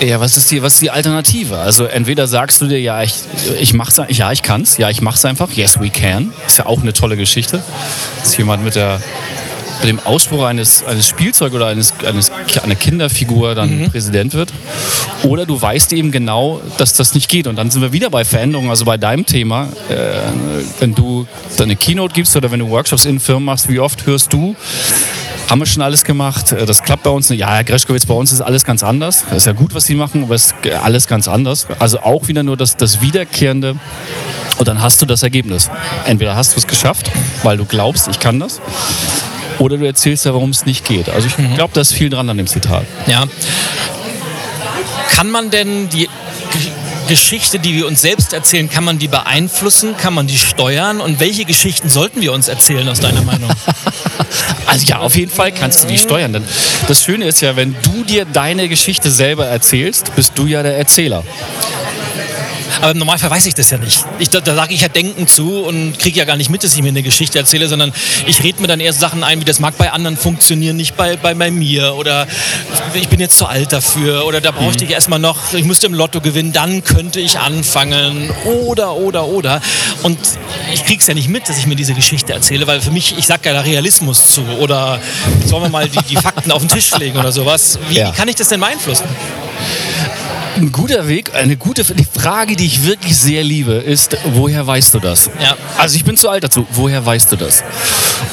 [0.00, 1.58] Ja, was ist die, was ist die Alternative?
[1.58, 3.14] Also entweder sagst du dir, ja, ich,
[3.58, 6.32] ich mach's, ja, ich kann's, ja, ich mach's einfach, yes, we can.
[6.46, 7.62] Ist ja auch eine tolle Geschichte.
[8.20, 9.00] Dass jemand mit der
[9.80, 12.30] mit dem Ausspruch eines, eines Spielzeug oder eines, eines,
[12.62, 14.52] einer Kinderfigur dann Präsident wird.
[15.22, 17.46] Oder du weißt eben genau, dass das nicht geht.
[17.46, 19.68] Und dann sind wir wieder bei Veränderungen, also bei deinem Thema.
[19.88, 19.94] Äh,
[20.80, 24.32] wenn du deine Keynote gibst oder wenn du Workshops in Firmen machst, wie oft hörst
[24.32, 24.56] du,
[25.48, 26.52] haben wir schon alles gemacht.
[26.52, 27.40] Äh, Das klappt bei uns nicht.
[27.40, 29.24] Ja, Herr Greschkowitz, bei uns ist alles ganz anders.
[29.28, 31.66] Das ist ja gut, was Sie machen, aber es ist alles ganz anders.
[31.78, 33.76] Also auch wieder nur das, das Wiederkehrende.
[34.58, 35.70] Und dann hast du das Ergebnis.
[36.06, 37.10] Entweder hast du es geschafft,
[37.42, 38.60] weil du glaubst, ich kann das.
[39.58, 41.08] Oder du erzählst ja, warum es nicht geht.
[41.08, 42.84] Also ich glaube, da ist viel dran an dem Zitat.
[43.06, 43.24] Ja.
[45.10, 46.08] Kann man denn die
[47.08, 49.96] Geschichte, die wir uns selbst erzählen, kann man die beeinflussen?
[49.96, 51.00] Kann man die steuern?
[51.00, 53.50] Und welche Geschichten sollten wir uns erzählen, aus deiner Meinung?
[54.66, 56.32] Also ja, auf jeden Fall kannst du die steuern.
[56.32, 56.44] Denn
[56.88, 60.76] das Schöne ist ja, wenn du dir deine Geschichte selber erzählst, bist du ja der
[60.76, 61.22] Erzähler.
[62.80, 64.04] Aber im Normalfall weiß ich das ja nicht.
[64.18, 66.74] Ich, da, da sage ich ja Denken zu und kriege ja gar nicht mit, dass
[66.74, 67.92] ich mir eine Geschichte erzähle, sondern
[68.26, 71.16] ich rede mir dann eher Sachen ein, wie das mag bei anderen funktionieren, nicht bei,
[71.16, 71.94] bei, bei mir.
[71.94, 72.26] Oder
[72.94, 74.26] ich bin jetzt zu alt dafür.
[74.26, 74.90] Oder da bräuchte mhm.
[74.90, 78.30] ich erstmal noch, ich müsste im Lotto gewinnen, dann könnte ich anfangen.
[78.44, 79.60] Oder, oder, oder.
[80.02, 80.18] Und
[80.72, 83.16] ich kriege es ja nicht mit, dass ich mir diese Geschichte erzähle, weil für mich,
[83.18, 84.42] ich sage ja Realismus zu.
[84.60, 85.00] Oder
[85.44, 87.78] sollen wir mal die, die Fakten auf den Tisch legen oder sowas.
[87.88, 88.12] Wie, ja.
[88.12, 89.04] wie kann ich das denn beeinflussen?
[90.56, 94.94] Ein guter Weg, eine gute die Frage, die ich wirklich sehr liebe, ist, woher weißt
[94.94, 95.30] du das?
[95.38, 95.54] Ja.
[95.76, 96.66] Also ich bin zu alt dazu.
[96.72, 97.62] Woher weißt du das?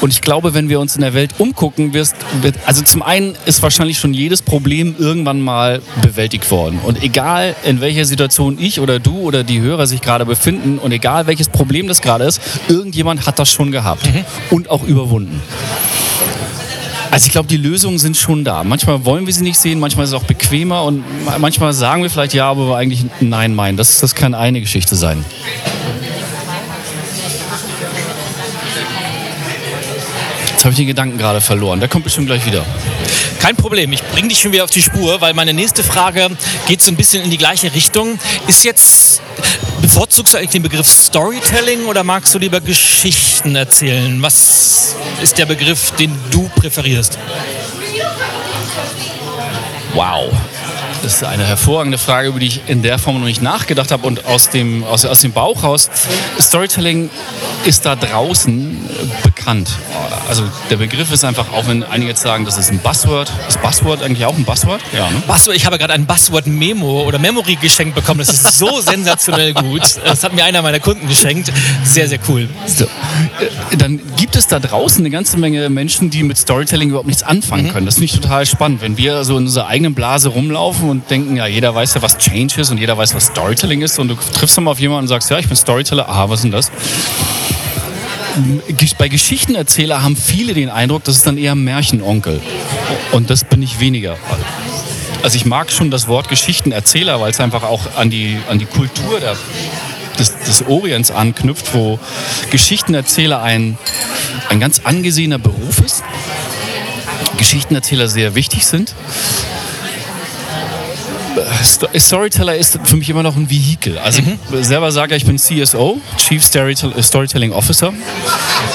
[0.00, 3.36] Und ich glaube, wenn wir uns in der Welt umgucken, wirst, wird, also zum einen
[3.44, 6.80] ist wahrscheinlich schon jedes Problem irgendwann mal bewältigt worden.
[6.82, 10.92] Und egal in welcher Situation ich oder du oder die Hörer sich gerade befinden und
[10.92, 14.24] egal welches Problem das gerade ist, irgendjemand hat das schon gehabt mhm.
[14.48, 15.42] und auch überwunden.
[17.14, 18.64] Also ich glaube, die Lösungen sind schon da.
[18.64, 21.04] Manchmal wollen wir sie nicht sehen, manchmal ist es auch bequemer und
[21.38, 23.76] manchmal sagen wir vielleicht ja, aber wir eigentlich nein meinen.
[23.76, 25.24] Das, das kann eine Geschichte sein.
[30.64, 31.78] Jetzt habe ich den Gedanken gerade verloren.
[31.78, 32.64] Der kommt bestimmt gleich wieder.
[33.38, 36.30] Kein Problem, ich bringe dich schon wieder auf die Spur, weil meine nächste Frage
[36.66, 38.18] geht so ein bisschen in die gleiche Richtung.
[38.46, 39.20] Ist jetzt
[39.82, 44.22] Bevorzugst du eigentlich den Begriff Storytelling oder magst du lieber Geschichten erzählen?
[44.22, 47.18] Was ist der Begriff, den du präferierst?
[49.92, 50.32] Wow.
[51.04, 54.06] Das ist eine hervorragende Frage, über die ich in der Form noch nicht nachgedacht habe
[54.06, 55.90] und aus dem, aus, aus dem Bauch raus.
[56.40, 57.10] Storytelling
[57.66, 58.78] ist da draußen
[59.22, 59.68] bekannt.
[60.30, 63.30] Also der Begriff ist einfach, auch wenn einige jetzt sagen, das ist ein Buzzword.
[63.46, 64.80] Ist Buzzword eigentlich auch ein Buzzword?
[64.96, 65.22] Ja, ne?
[65.26, 68.20] Buzzword, ich habe gerade ein Buzzword-Memo oder Memory geschenkt bekommen.
[68.20, 69.82] Das ist so sensationell gut.
[70.06, 71.52] Das hat mir einer meiner Kunden geschenkt.
[71.84, 72.48] Sehr, sehr cool.
[72.66, 72.84] So.
[72.84, 77.22] Äh, dann gibt es da draußen eine ganze Menge Menschen, die mit Storytelling überhaupt nichts
[77.22, 77.72] anfangen mhm.
[77.72, 77.86] können.
[77.86, 78.80] Das finde ich total spannend.
[78.80, 82.18] Wenn wir so in unserer eigenen Blase rumlaufen und denken, ja, jeder weiß ja, was
[82.18, 85.04] Change ist und jeder weiß, was Storytelling ist und du triffst dann mal auf jemanden
[85.04, 86.70] und sagst, ja, ich bin Storyteller, aha, was ist denn das?
[88.98, 92.40] bei Geschichtenerzähler haben viele den Eindruck, das ist dann eher Märchenonkel.
[93.12, 94.16] Und das bin ich weniger.
[95.22, 98.66] Also ich mag schon das Wort Geschichtenerzähler, weil es einfach auch an die, an die
[98.66, 99.36] Kultur der,
[100.18, 101.98] des, des Orients anknüpft, wo
[102.50, 103.78] Geschichtenerzähler ein,
[104.48, 106.02] ein ganz angesehener Beruf ist.
[107.38, 108.94] Geschichtenerzähler sehr wichtig sind.
[111.64, 113.98] Storyteller ist für mich immer noch ein Vehikel.
[113.98, 114.38] Also mhm.
[114.58, 117.92] ich selber sage, ich bin CSO, Chief Storytelling Officer.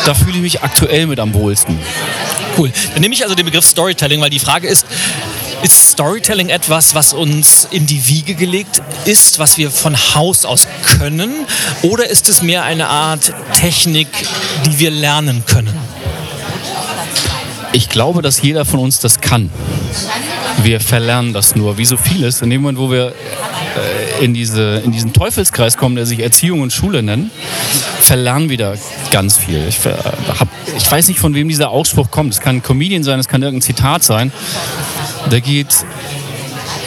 [0.05, 1.79] Da fühle ich mich aktuell mit am wohlsten.
[2.57, 2.71] Cool.
[2.93, 4.85] Dann nehme ich also den Begriff Storytelling, weil die Frage ist,
[5.61, 10.67] ist Storytelling etwas, was uns in die Wiege gelegt ist, was wir von Haus aus
[10.97, 11.45] können?
[11.81, 14.07] Oder ist es mehr eine Art Technik,
[14.65, 15.75] die wir lernen können?
[17.71, 19.49] Ich glaube, dass jeder von uns das kann.
[20.63, 22.41] Wir verlernen das nur, wie so vieles.
[22.41, 26.61] In dem Moment, wo wir äh, in, diese, in diesen Teufelskreis kommen, der sich Erziehung
[26.61, 27.31] und Schule nennt,
[28.01, 28.73] verlernen wir da
[29.11, 29.65] ganz viel.
[29.67, 32.33] Ich, hab, ich weiß nicht, von wem dieser Ausspruch kommt.
[32.33, 34.31] Es kann ein Comedian sein, es kann irgendein Zitat sein.
[35.29, 35.85] Da geht,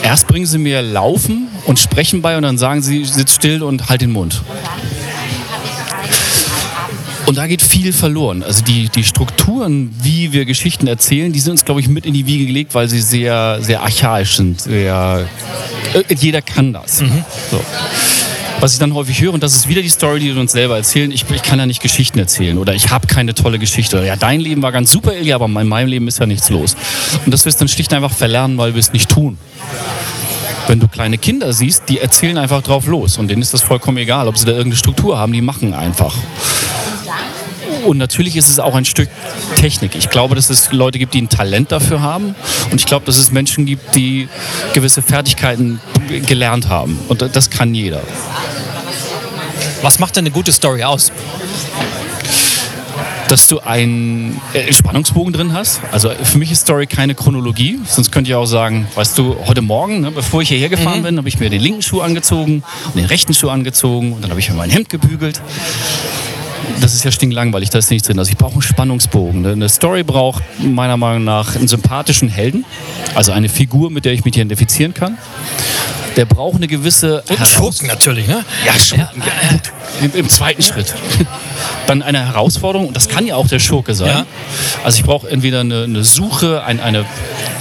[0.02, 3.88] erst bringen sie mir Laufen und sprechen bei und dann sagen sie, sitz still und
[3.88, 4.42] halt den Mund.
[7.26, 8.42] Und da geht viel verloren.
[8.42, 12.14] Also die, die Strukturen, wie wir Geschichten erzählen, die sind uns, glaube ich, mit in
[12.14, 14.60] die Wiege gelegt, weil sie sehr, sehr archaisch sind.
[14.60, 15.26] Sehr,
[15.94, 17.00] äh, jeder kann das.
[17.00, 17.24] Mhm.
[17.50, 17.60] So.
[18.60, 20.76] Was ich dann häufig höre, und das ist wieder die Story, die wir uns selber
[20.76, 23.96] erzählen, ich, ich kann ja nicht Geschichten erzählen oder ich habe keine tolle Geschichte.
[23.96, 26.48] Oder ja, dein Leben war ganz super, Ilja, aber in meinem Leben ist ja nichts
[26.48, 26.76] los.
[27.24, 29.38] Und das wirst du dann schlicht einfach verlernen, weil wir es nicht tun
[30.68, 33.98] wenn du kleine Kinder siehst, die erzählen einfach drauf los und denen ist das vollkommen
[33.98, 36.14] egal, ob sie da irgendeine Struktur haben, die machen einfach.
[37.84, 39.08] Und natürlich ist es auch ein Stück
[39.56, 39.94] Technik.
[39.94, 42.34] Ich glaube, dass es Leute gibt, die ein Talent dafür haben.
[42.70, 44.28] Und ich glaube, dass es Menschen gibt, die
[44.72, 45.80] gewisse Fertigkeiten
[46.26, 46.98] gelernt haben.
[47.08, 48.00] Und das kann jeder.
[49.82, 51.12] Was macht denn eine gute Story aus?
[53.28, 55.80] dass du einen äh, Spannungsbogen drin hast.
[55.90, 59.62] Also für mich ist Story keine Chronologie, sonst könnte ich auch sagen, weißt du, heute
[59.62, 61.04] Morgen, ne, bevor ich hierher gefahren mhm.
[61.04, 64.30] bin, habe ich mir den linken Schuh angezogen und den rechten Schuh angezogen und dann
[64.30, 65.40] habe ich mir mein Hemd gebügelt
[66.80, 68.18] das ist ja stinklangweilig, da ist nichts drin.
[68.18, 69.46] Also ich brauche einen Spannungsbogen.
[69.46, 72.64] Eine Story braucht meiner Meinung nach einen sympathischen Helden,
[73.14, 75.18] also eine Figur, mit der ich mich identifizieren kann.
[76.16, 78.44] Der braucht eine gewisse Und Schurken natürlich, ne?
[78.66, 80.62] Ja, Schurken, ja, ja, Im, Im, zweiten.
[80.62, 80.94] Schritt.
[81.86, 84.24] Dann eine Herausforderung, und das kann ja auch der Schurke sein.
[84.84, 87.04] Also ich brauche entweder eine, eine Suche, ein, eine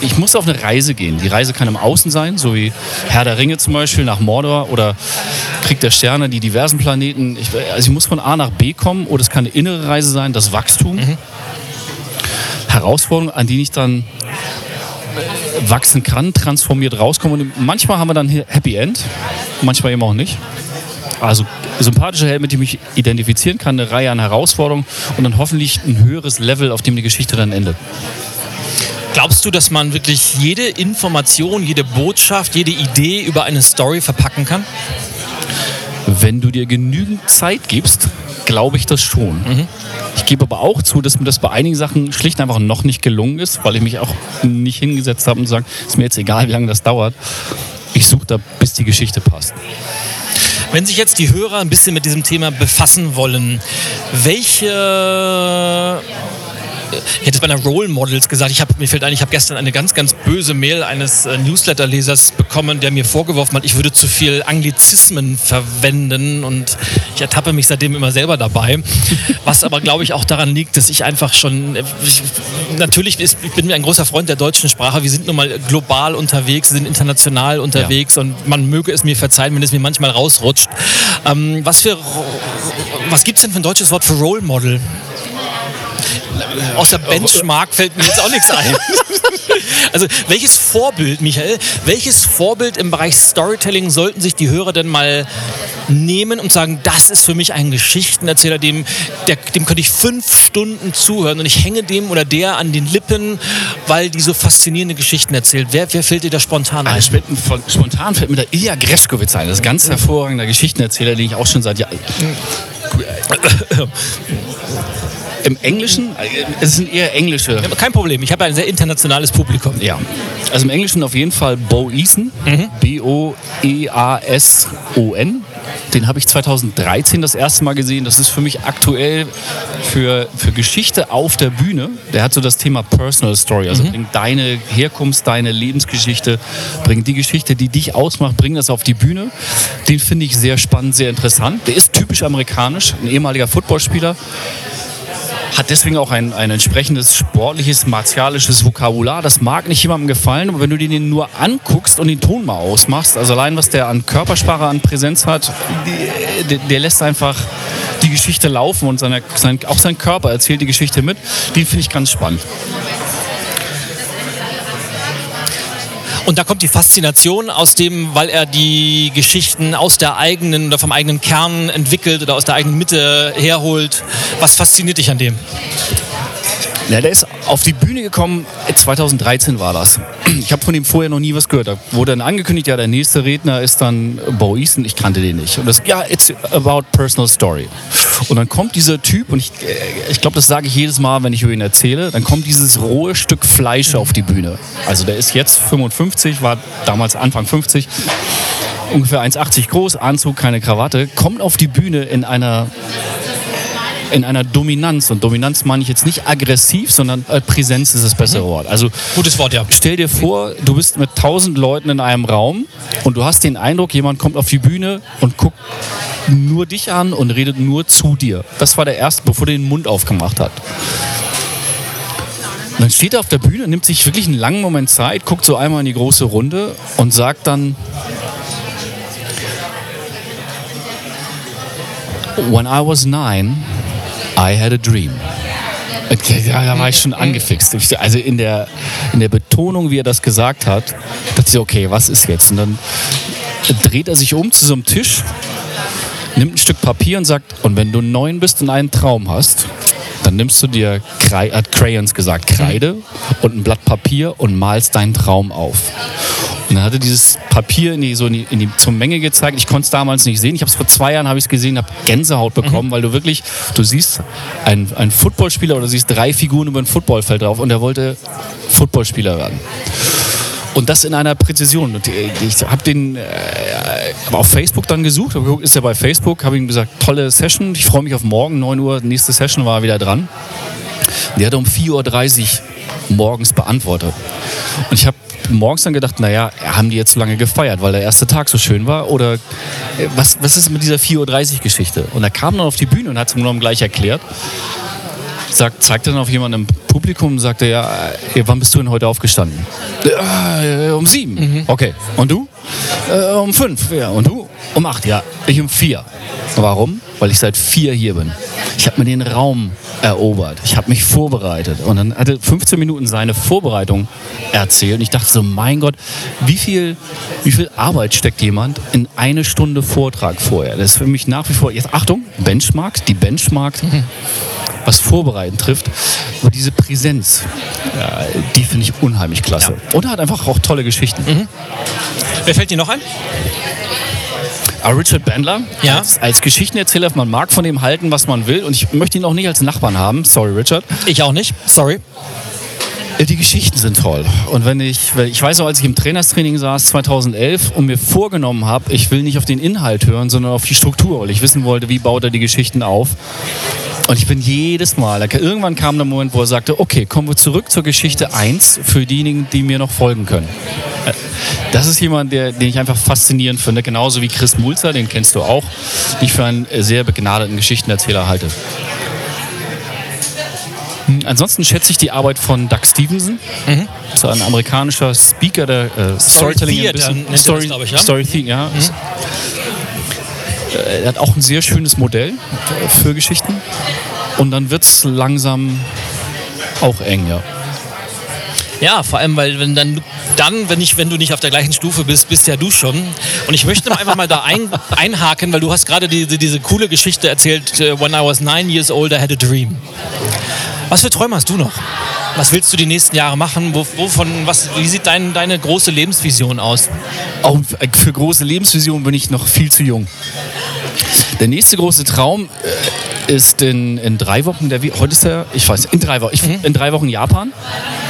[0.02, 1.20] ich muss auf eine Reise gehen.
[1.20, 2.74] Die Reise kann im Außen sein, so wie
[3.08, 4.96] Herr der Ringe zum Beispiel nach Mordor oder
[5.64, 7.38] Krieg der Sterne, die diversen Planeten.
[7.38, 10.12] Ich, also ich muss von A nach B kommen oder es kann eine innere Reise
[10.12, 10.96] sein, das Wachstum.
[10.96, 11.18] Mhm.
[12.68, 14.04] Herausforderungen, an die ich dann
[15.68, 17.36] wachsen kann, transformiert rauskomme.
[17.36, 19.04] Und manchmal haben wir dann Happy End,
[19.62, 20.38] manchmal eben auch nicht.
[21.20, 21.46] Also
[21.80, 24.86] sympathische Helden, mit denen ich mich identifizieren kann, eine Reihe an Herausforderungen
[25.18, 27.76] und dann hoffentlich ein höheres Level, auf dem die Geschichte dann endet.
[29.14, 34.46] Glaubst du, dass man wirklich jede Information, jede Botschaft, jede Idee über eine Story verpacken
[34.46, 34.64] kann?
[36.08, 38.08] Wenn du dir genügend Zeit gibst,
[38.46, 39.42] glaube ich das schon.
[39.44, 39.68] Mhm.
[40.16, 43.02] Ich gebe aber auch zu, dass mir das bei einigen Sachen schlicht einfach noch nicht
[43.02, 46.48] gelungen ist, weil ich mich auch nicht hingesetzt habe und sage, ist mir jetzt egal,
[46.48, 47.14] wie lange das dauert.
[47.94, 49.54] Ich suche da, bis die Geschichte passt.
[50.72, 53.60] Wenn sich jetzt die Hörer ein bisschen mit diesem Thema befassen wollen,
[54.14, 56.02] welche
[56.94, 58.52] ich hätte es bei einer Role Models gesagt.
[58.52, 61.38] Ich habe mir fällt ein, ich habe gestern eine ganz, ganz böse Mail eines äh,
[61.38, 66.78] Newsletter-Lesers bekommen, der mir vorgeworfen hat, ich würde zu viel Anglizismen verwenden und
[67.16, 68.80] ich ertappe mich seitdem immer selber dabei.
[69.46, 72.22] Was aber, glaube ich, auch daran liegt, dass ich einfach schon, äh, ich,
[72.78, 75.04] natürlich ist, ich bin mir ein großer Freund der deutschen Sprache.
[75.04, 78.22] Wir sind nun mal global unterwegs, sind international unterwegs ja.
[78.22, 80.70] und man möge es mir verzeihen, wenn es mir manchmal rausrutscht.
[81.26, 81.98] Ähm, was für,
[83.10, 84.80] was gibt es denn für ein deutsches Wort für Role Model?
[86.76, 88.76] Außer Benchmark fällt mir jetzt auch nichts ein.
[89.94, 95.28] Also welches Vorbild, Michael, welches Vorbild im Bereich Storytelling sollten sich die Hörer denn mal
[95.88, 98.86] nehmen und sagen, das ist für mich ein Geschichtenerzähler, dem,
[99.28, 102.90] der, dem könnte ich fünf Stunden zuhören und ich hänge dem oder der an den
[102.92, 103.40] Lippen,
[103.88, 105.70] weil die so faszinierende Geschichten erzählt.
[105.72, 106.94] Wer, wer fällt dir da spontan ein?
[106.94, 107.12] Also,
[107.68, 109.48] spontan fällt mir da Ilya Greschkowitz ein.
[109.48, 111.98] Das ist ein ganz hervorragender Geschichtenerzähler, den ich auch schon seit Jahren...
[115.44, 116.16] Im Englischen,
[116.60, 117.54] es sind eher englische.
[117.54, 119.74] Ja, kein Problem, ich habe ein sehr internationales Publikum.
[119.80, 120.00] Ja.
[120.52, 122.70] Also im Englischen auf jeden Fall Bo Eason, mhm.
[122.80, 123.42] B-O-E-A-S-O-N.
[125.94, 128.06] Den habe ich 2013 das erste Mal gesehen.
[128.06, 129.28] Das ist für mich aktuell
[129.84, 131.90] für, für Geschichte auf der Bühne.
[132.14, 133.70] Der hat so das Thema Personal Story.
[133.70, 133.90] Also mhm.
[133.90, 136.40] bring deine Herkunft, deine Lebensgeschichte,
[136.84, 139.32] bring die Geschichte, die dich ausmacht, bring das auf die Bühne.
[139.88, 141.68] Den finde ich sehr spannend, sehr interessant.
[141.68, 144.16] Der ist typisch amerikanisch, ein ehemaliger Footballspieler
[145.58, 149.22] hat deswegen auch ein, ein entsprechendes sportliches, martialisches Vokabular.
[149.22, 152.56] Das mag nicht jemandem gefallen, aber wenn du den nur anguckst und den Ton mal
[152.58, 155.52] ausmachst, also allein was der an Körpersprache, an Präsenz hat,
[156.50, 157.36] der, der lässt einfach
[158.02, 161.18] die Geschichte laufen und seine, sein, auch sein Körper erzählt die Geschichte mit.
[161.56, 162.42] Den finde ich ganz spannend.
[166.26, 170.78] Und da kommt die Faszination aus dem, weil er die Geschichten aus der eigenen oder
[170.78, 174.04] vom eigenen Kern entwickelt oder aus der eigenen Mitte herholt.
[174.40, 175.38] Was fasziniert dich an dem?
[176.90, 180.00] Ja, der ist auf die Bühne gekommen, 2013 war das.
[180.40, 181.68] Ich habe von ihm vorher noch nie was gehört.
[181.68, 184.84] Da wurde dann angekündigt, ja, der nächste Redner ist dann Bo Easton.
[184.84, 185.58] Ich kannte den nicht.
[185.58, 187.70] Und das, ja, it's about personal story.
[188.28, 191.24] Und dann kommt dieser Typ, und ich, äh, ich glaube, das sage ich jedes Mal,
[191.24, 194.58] wenn ich über ihn erzähle, dann kommt dieses rohe Stück Fleisch auf die Bühne.
[194.88, 197.88] Also der ist jetzt 55, war damals Anfang 50
[198.94, 202.68] ungefähr 1,80 groß, Anzug, keine Krawatte, kommt auf die Bühne in einer
[204.12, 205.12] in einer Dominanz.
[205.12, 208.50] Und Dominanz meine ich jetzt nicht aggressiv, sondern äh, Präsenz ist das bessere mhm.
[208.50, 208.68] Wort.
[208.68, 209.66] Also gutes Wort, ja.
[209.70, 212.66] Stell dir vor, du bist mit tausend Leuten in einem Raum
[213.04, 215.58] und du hast den Eindruck, jemand kommt auf die Bühne und guckt
[216.28, 218.44] nur dich an und redet nur zu dir.
[218.60, 220.52] Das war der erste, bevor er den Mund aufgemacht hat.
[222.72, 225.46] Und dann steht er auf der Bühne, nimmt sich wirklich einen langen Moment Zeit, guckt
[225.46, 227.76] so einmal in die große Runde und sagt dann,
[232.50, 233.58] When I was nine,
[234.38, 235.12] I had a dream.
[236.46, 237.76] Ja, da war ich schon angefixt.
[237.98, 238.68] Also in der,
[239.14, 240.94] in der Betonung, wie er das gesagt hat,
[241.36, 242.52] dachte ich, okay, was ist jetzt?
[242.52, 242.78] Und dann
[243.84, 245.24] dreht er sich um zu so einem Tisch,
[246.36, 249.68] nimmt ein Stück Papier und sagt, und wenn du neun bist und einen Traum hast,
[250.24, 252.98] dann nimmst du dir, hat Crayons gesagt, Kreide
[253.42, 255.78] und ein Blatt Papier und malst deinen Traum auf.
[256.72, 259.20] Und dann hat er dieses Papier in die, so in die, in die, zur Menge
[259.20, 259.60] gezeigt.
[259.60, 260.56] Ich konnte es damals nicht sehen.
[260.56, 262.92] Ich habe es vor zwei Jahren habe ich es gesehen, habe Gänsehaut bekommen, mhm.
[262.92, 263.44] weil du wirklich,
[263.76, 264.22] du siehst
[264.64, 268.16] einen, einen Footballspieler oder du siehst drei Figuren über ein Footballfeld drauf und er wollte
[268.70, 269.60] Footballspieler werden.
[270.74, 271.94] Und das in einer Präzision.
[271.94, 273.22] Und ich habe den äh,
[274.32, 277.76] auf Facebook dann gesucht, habe geguckt, ist er bei Facebook, habe ihm gesagt, tolle Session,
[277.76, 280.30] ich freue mich auf morgen, 9 Uhr, nächste Session war er wieder dran.
[281.36, 282.48] Der hat um 4.30 Uhr
[283.10, 284.14] morgens beantwortet.
[284.90, 285.18] Und ich habe
[285.50, 288.58] morgens dann gedacht, naja, haben die jetzt so lange gefeiert, weil der erste Tag so
[288.58, 289.10] schön war?
[289.10, 289.38] Oder äh,
[290.16, 292.06] was, was ist mit dieser 4.30 Uhr Geschichte?
[292.14, 294.22] Und er kam dann auf die Bühne und hat es mir gleich erklärt.
[295.50, 298.90] Sagt, zeigt dann auf jemanden im Publikum und sagte, ja, äh, wann bist du denn
[298.90, 299.66] heute aufgestanden?
[300.04, 301.36] Äh, um sieben.
[301.36, 301.64] Mhm.
[301.68, 301.94] Okay.
[302.16, 302.48] Und du?
[303.10, 303.92] Äh, um fünf.
[303.92, 304.10] Ja.
[304.10, 304.48] Und du?
[304.74, 305.24] Um acht, ja.
[305.48, 306.06] Ich um vier.
[306.56, 307.02] Warum?
[307.20, 308.32] Weil ich seit vier hier bin.
[308.78, 310.60] Ich habe mir den Raum erobert.
[310.64, 311.82] Ich habe mich vorbereitet.
[311.82, 314.08] Und dann hatte 15 Minuten seine Vorbereitung
[314.52, 314.96] erzählt.
[314.96, 315.96] Und ich dachte so, mein Gott,
[316.42, 316.96] wie viel,
[317.44, 320.78] wie viel Arbeit steckt jemand in eine Stunde Vortrag vorher?
[320.78, 323.76] Das ist für mich nach wie vor, jetzt Achtung, Benchmark, die Benchmark,
[324.86, 325.86] was Vorbereiten trifft.
[326.42, 327.44] Aber diese Präsenz,
[327.96, 328.26] ja,
[328.56, 329.76] die finde ich unheimlich klasse.
[329.94, 331.48] Und er hat einfach auch tolle Geschichten.
[332.46, 333.02] Wer fällt dir noch ein?
[334.84, 335.98] Aber Richard Bandler Ja.
[336.00, 338.64] als, als Geschichtenerzähler, man mag von dem halten, was man will.
[338.64, 340.24] Und ich möchte ihn auch nicht als Nachbarn haben.
[340.26, 340.84] Sorry, Richard.
[341.06, 341.54] Ich auch nicht.
[341.66, 342.00] Sorry.
[343.20, 344.26] Äh, Die Geschichten sind toll.
[344.52, 348.66] Und wenn ich, ich weiß auch, als ich im Trainerstraining saß 2011 und mir vorgenommen
[348.66, 351.64] habe, ich will nicht auf den Inhalt hören, sondern auf die Struktur, weil ich wissen
[351.64, 353.10] wollte, wie baut er die Geschichten auf.
[354.12, 357.38] Und ich bin jedes Mal, irgendwann kam der Moment, wo er sagte, okay, kommen wir
[357.38, 360.50] zurück zur Geschichte 1 für diejenigen, die mir noch folgen können.
[361.06, 361.14] Äh,
[361.72, 365.34] Das ist jemand, der, den ich einfach faszinierend finde, genauso wie Chris Mulzer, den kennst
[365.36, 365.64] du auch,
[366.20, 368.48] den ich für einen äh, sehr begnadeten Geschichtenerzähler halte.
[371.06, 373.40] Hm, Ansonsten schätze ich die Arbeit von Doug Stevenson.
[374.16, 377.98] So ein amerikanischer Speaker, der äh, Storytelling ein Theater bisschen- er das, Story, ich, ja?
[377.98, 378.68] Story ja.
[378.68, 378.70] Äh,
[380.74, 383.56] Er hat auch ein sehr schönes Modell äh, für Geschichten.
[384.38, 385.80] Und dann wird es langsam
[386.82, 387.42] auch eng, ja.
[388.80, 390.02] Ja, vor allem, weil wenn dann,
[390.38, 392.96] dann wenn, ich, wenn du nicht auf der gleichen Stufe bist, bist ja du schon.
[393.48, 396.90] Und ich möchte einfach mal da ein, einhaken, weil du hast gerade diese, diese coole
[396.90, 399.78] Geschichte erzählt, äh, When I was nine years old, I had a dream.
[400.90, 401.72] Was für Träume hast du noch?
[402.38, 403.74] Was willst du die nächsten Jahre machen?
[403.74, 406.90] Wo, wovon, was, wie sieht dein, deine große Lebensvision aus?
[407.44, 407.60] Auch
[407.94, 410.08] für große Lebensvisionen bin ich noch viel zu jung.
[411.40, 412.50] Der nächste große Traum
[413.28, 416.34] äh, ist in, in drei Wochen, der, heute ist der, ich weiß, in drei Wochen,
[416.34, 417.54] ich, in drei Wochen Japan.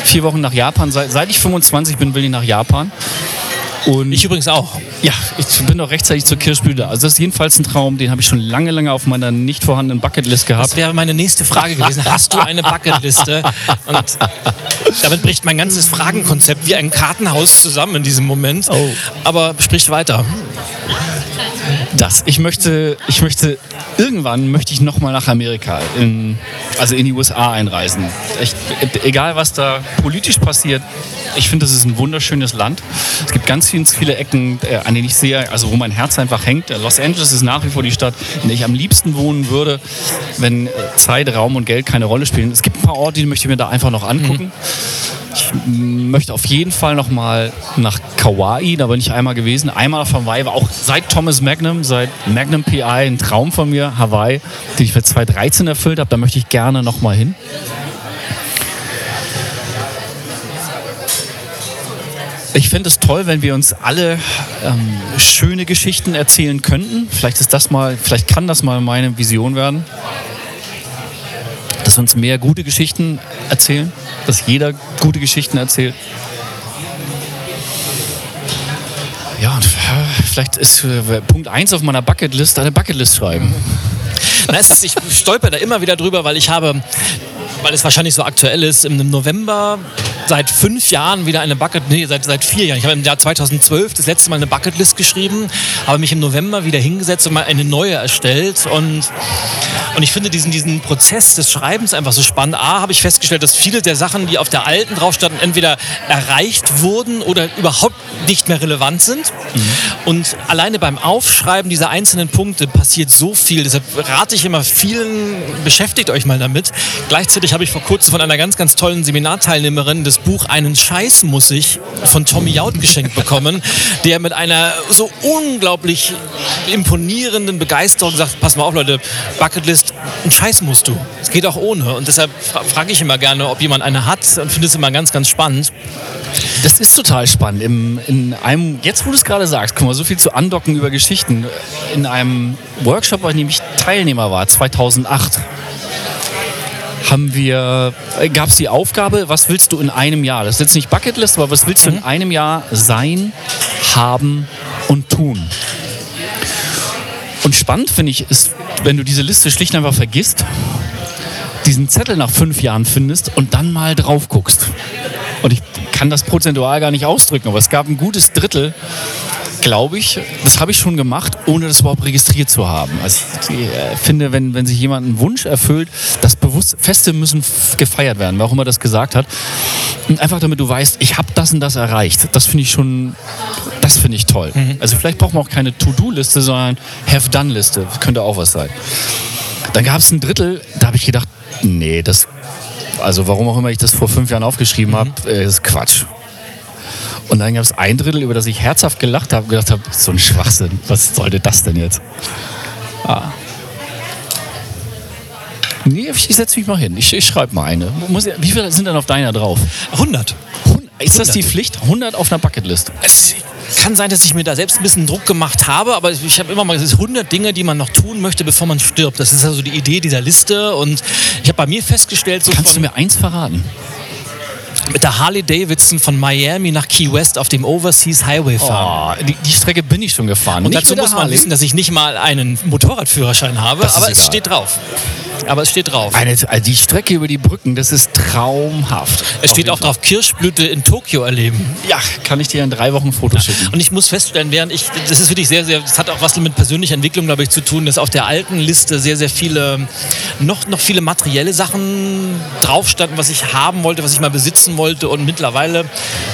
[0.03, 0.91] Vier Wochen nach Japan.
[0.91, 2.91] Seit, seit ich 25 bin, will ich nach Japan.
[3.85, 4.79] Und Ich übrigens auch.
[5.01, 6.87] ja, ich bin noch rechtzeitig zur Kirschblüte.
[6.87, 9.63] Also das ist jedenfalls ein Traum, den habe ich schon lange, lange auf meiner nicht
[9.63, 10.65] vorhandenen Bucketlist gehabt.
[10.65, 12.03] Das wäre meine nächste Frage gewesen.
[12.05, 13.43] Hast du eine Bucketliste?
[13.87, 14.17] Und
[15.01, 18.67] damit bricht mein ganzes Fragenkonzept wie ein Kartenhaus zusammen in diesem Moment.
[18.69, 18.89] Oh.
[19.23, 20.25] Aber sprich weiter.
[22.01, 22.23] Das.
[22.25, 23.59] Ich möchte, ich möchte,
[23.99, 26.35] irgendwann möchte ich nochmal nach Amerika, in,
[26.79, 28.03] also in die USA einreisen.
[28.41, 28.55] Ich,
[29.03, 30.81] egal, was da politisch passiert,
[31.35, 32.81] ich finde, das ist ein wunderschönes Land.
[33.23, 36.43] Es gibt ganz, viele Ecken, äh, an denen ich sehe, also wo mein Herz einfach
[36.43, 36.71] hängt.
[36.71, 39.79] Los Angeles ist nach wie vor die Stadt, in der ich am liebsten wohnen würde,
[40.39, 42.51] wenn äh, Zeit, Raum und Geld keine Rolle spielen.
[42.51, 44.51] Es gibt ein paar Orte, die möchte ich mir da einfach noch angucken.
[45.33, 49.69] Ich möchte auf jeden Fall noch mal nach Kauai, da bin ich einmal gewesen.
[49.69, 53.97] Einmal auf Hawaii, war auch seit Thomas Magnum, seit Magnum PI ein Traum von mir,
[53.97, 54.41] Hawaii,
[54.77, 56.09] den ich für 2013 erfüllt habe.
[56.09, 57.35] Da möchte ich gerne noch mal hin.
[62.53, 64.19] Ich fände es toll, wenn wir uns alle
[64.65, 67.07] ähm, schöne Geschichten erzählen könnten.
[67.09, 69.85] Vielleicht ist das mal, vielleicht kann das mal meine Vision werden.
[71.85, 73.19] Dass wir uns mehr gute Geschichten
[73.49, 73.91] erzählen,
[74.25, 75.95] dass jeder gute Geschichten erzählt.
[79.41, 83.53] Ja, und äh, vielleicht ist äh, Punkt 1 auf meiner Bucketlist eine Bucketlist schreiben.
[84.47, 86.81] Na, ist, ich stolper da immer wieder drüber, weil ich habe,
[87.61, 89.79] weil es wahrscheinlich so aktuell ist, im November
[90.27, 92.77] seit fünf Jahren wieder eine Bucket, nee, seit, seit vier Jahren.
[92.77, 95.47] Ich habe im Jahr 2012 das letzte Mal eine Bucketlist geschrieben,
[95.87, 99.09] habe mich im November wieder hingesetzt und mal eine neue erstellt und
[99.95, 102.55] und ich finde diesen, diesen Prozess des Schreibens einfach so spannend.
[102.55, 105.77] A, habe ich festgestellt, dass viele der Sachen, die auf der alten drauf standen, entweder
[106.07, 107.95] erreicht wurden oder überhaupt
[108.27, 109.33] nicht mehr relevant sind.
[110.05, 113.63] Und alleine beim Aufschreiben dieser einzelnen Punkte passiert so viel.
[113.63, 116.71] Deshalb rate ich immer vielen, beschäftigt euch mal damit.
[117.09, 121.23] Gleichzeitig habe ich vor kurzem von einer ganz, ganz tollen Seminarteilnehmerin das Buch Einen Scheiß
[121.23, 123.61] muss ich von Tommy Jaud geschenkt bekommen,
[124.05, 126.13] der mit einer so unglaublich
[126.71, 128.99] imponierenden Begeisterung sagt, pass mal auf Leute,
[129.39, 129.93] Bucketlist,
[130.23, 130.97] einen Scheiß musst du.
[131.21, 131.95] Es geht auch ohne.
[131.95, 134.91] Und deshalb fra frage ich immer gerne, ob jemand eine hat und finde es immer
[134.91, 135.73] ganz, ganz spannend.
[136.63, 137.63] Das ist total spannend.
[137.63, 140.75] Im, in einem, jetzt wo du es gerade sagst, guck mal, so viel zu andocken
[140.75, 141.45] über Geschichten.
[141.95, 145.39] In einem Workshop, bei dem ich Teilnehmer war, 2008,
[147.11, 147.93] haben wir,
[148.33, 150.45] gab es die Aufgabe, was willst du in einem Jahr?
[150.45, 153.33] Das ist jetzt nicht Bucketlist, aber was willst du in einem Jahr sein,
[153.95, 154.47] haben
[154.87, 155.37] und tun?
[157.43, 158.51] Und spannend finde ich, ist,
[158.83, 160.45] wenn du diese Liste schlicht und einfach vergisst,
[161.65, 164.67] diesen Zettel nach fünf Jahren findest und dann mal drauf guckst.
[165.41, 168.73] Und ich kann das prozentual gar nicht ausdrücken, aber es gab ein gutes Drittel,
[169.61, 172.91] glaube ich, das habe ich schon gemacht, ohne das überhaupt registriert zu haben.
[173.01, 175.89] Also ich äh, finde, wenn, wenn sich jemand einen Wunsch erfüllt,
[176.21, 177.43] das bewusst, Feste müssen
[177.77, 179.25] gefeiert werden, wer auch immer das gesagt hat.
[180.09, 182.29] Und einfach damit du weißt, ich habe das und das erreicht.
[182.33, 183.15] Das finde ich schon,
[183.81, 184.51] das finde ich toll.
[184.53, 184.77] Mhm.
[184.79, 187.87] Also vielleicht braucht man auch keine To-Do-Liste, sondern Have-Done-Liste.
[187.99, 188.69] Könnte auch was sein.
[189.73, 191.29] Dann gab es ein Drittel, da habe ich gedacht,
[191.61, 192.27] nee, das,
[193.01, 194.97] also warum auch immer ich das vor fünf Jahren aufgeschrieben mhm.
[194.97, 196.05] habe, äh, ist Quatsch.
[197.31, 199.81] Und dann gab es ein Drittel, über das ich herzhaft gelacht habe und gedacht habe,
[199.89, 202.01] so ein Schwachsinn, was sollte das denn jetzt?
[203.05, 203.31] Ah.
[205.85, 206.97] Nee, ich setze mich mal hin.
[206.97, 207.89] Ich, ich schreibe mal eine.
[208.09, 209.59] Muss, wie viele sind denn auf deiner drauf?
[209.93, 210.35] 100.
[210.65, 210.91] 100.
[211.01, 211.81] Ist das die Pflicht?
[211.83, 212.91] 100 auf einer Bucketlist?
[213.01, 213.33] Es
[213.77, 216.51] kann sein, dass ich mir da selbst ein bisschen Druck gemacht habe, aber ich habe
[216.51, 219.21] immer mal gesagt, es sind 100 Dinge, die man noch tun möchte, bevor man stirbt.
[219.21, 221.01] Das ist also die Idee dieser Liste und
[221.41, 222.43] ich habe bei mir festgestellt...
[222.43, 223.63] So Kannst du mir eins verraten?
[224.91, 229.17] Mit der Harley Davidson von Miami nach Key West auf dem Overseas Highway fahren.
[229.19, 230.65] Oh, die, die, Strecke bin ich schon gefahren.
[230.65, 231.33] Und dazu muss man Harley.
[231.33, 234.79] wissen, dass ich nicht mal einen Motorradführerschein habe, aber es steht drauf.
[235.47, 236.13] Aber es steht drauf.
[236.15, 239.23] Eine, also die Strecke über die Brücken, das ist traumhaft.
[239.41, 239.87] Es steht auch Fall.
[239.87, 241.59] drauf, Kirschblüte in Tokio erleben.
[241.87, 243.53] Ja, kann ich dir in drei Wochen Fotos ja.
[243.53, 243.73] schicken.
[243.73, 246.37] Und ich muss feststellen, während ich, das ist wirklich sehr, sehr, das hat auch was
[246.37, 249.87] mit persönlicher Entwicklung, glaube ich, zu tun, dass auf der alten Liste sehr, sehr viele,
[250.39, 254.77] noch, noch viele materielle Sachen drauf standen, was ich haben wollte, was ich mal besitzen
[254.77, 255.85] wollte und mittlerweile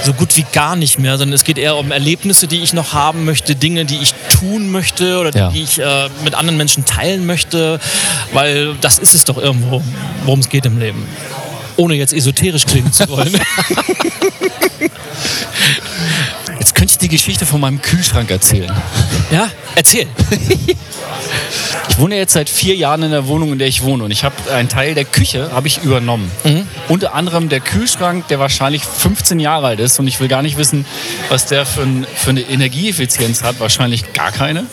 [0.04, 2.94] so gut wie gar nicht mehr, sondern es geht eher um Erlebnisse, die ich noch
[2.94, 5.50] haben möchte, Dinge, die ich tun möchte oder ja.
[5.50, 7.80] die ich äh, mit anderen Menschen teilen möchte,
[8.34, 9.82] weil das ist es doch irgendwo,
[10.26, 11.06] worum es geht im Leben.
[11.76, 13.34] Ohne jetzt esoterisch klingen zu wollen.
[16.60, 18.72] Jetzt könnte ich die Geschichte von meinem Kühlschrank erzählen.
[19.32, 20.08] Ja, erzähl.
[21.90, 24.04] Ich wohne jetzt seit vier Jahren in der Wohnung, in der ich wohne.
[24.04, 26.32] Und ich habe einen Teil der Küche habe ich übernommen.
[26.44, 26.68] Mhm.
[26.90, 29.98] Unter anderem der Kühlschrank, der wahrscheinlich 15 Jahre alt ist.
[30.00, 30.86] Und ich will gar nicht wissen,
[31.30, 33.60] was der für, ein, für eine Energieeffizienz hat.
[33.60, 34.68] Wahrscheinlich gar keine.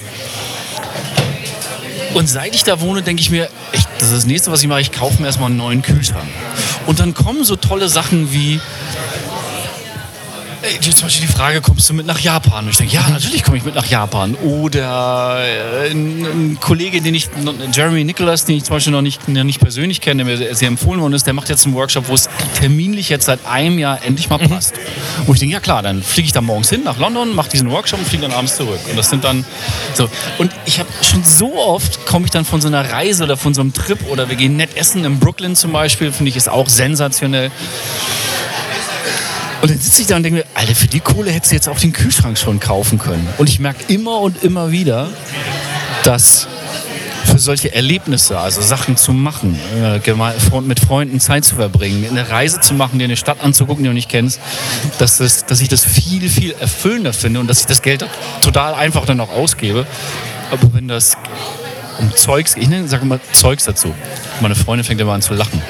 [2.14, 4.68] Und seit ich da wohne, denke ich mir, echt, das ist das nächste, was ich
[4.68, 6.28] mache, ich kaufe mir erstmal einen neuen Kühlschrank.
[6.86, 8.60] Und dann kommen so tolle Sachen wie
[10.80, 12.64] zum Beispiel die Frage, kommst du mit nach Japan?
[12.64, 14.34] Und ich denke, ja, natürlich komme ich mit nach Japan.
[14.36, 17.28] Oder äh, ein, ein, Kollege, den ich,
[17.72, 21.00] Jeremy Nicholas, den ich zum Beispiel noch nicht, nicht persönlich kenne, der mir sehr empfohlen
[21.00, 24.30] worden ist, der macht jetzt einen Workshop, wo es terminlich jetzt seit einem Jahr endlich
[24.30, 24.50] mal mhm.
[24.50, 24.76] passt.
[24.76, 25.26] Mhm.
[25.26, 27.70] Wo ich denke, ja klar, dann fliege ich da morgens hin nach London, mache diesen
[27.70, 28.80] Workshop und fliege dann abends zurück.
[28.88, 29.44] Und das sind dann
[29.94, 30.08] so.
[30.38, 33.54] Und ich habe schon so oft, komme ich dann von so einer Reise oder von
[33.54, 36.48] so einem Trip oder wir gehen nett essen in Brooklyn zum Beispiel, finde ich ist
[36.48, 37.50] auch sensationell.
[39.64, 41.70] Und dann sitze ich da und denke mir, Alter, für die Kohle hättest du jetzt
[41.70, 43.26] auch den Kühlschrank schon kaufen können.
[43.38, 45.08] Und ich merke immer und immer wieder,
[46.02, 46.48] dass
[47.24, 50.00] für solche Erlebnisse, also Sachen zu machen, äh,
[50.60, 53.94] mit Freunden Zeit zu verbringen, eine Reise zu machen, dir eine Stadt anzugucken, die du
[53.94, 54.38] nicht kennst,
[54.98, 58.04] dass, das, dass ich das viel, viel erfüllender finde und dass ich das Geld
[58.42, 59.86] total einfach dann auch ausgebe.
[60.50, 61.16] Aber wenn das
[61.98, 63.94] um Zeugs, ich sage immer Zeugs dazu.
[64.42, 65.62] Meine Freundin fängt immer an zu lachen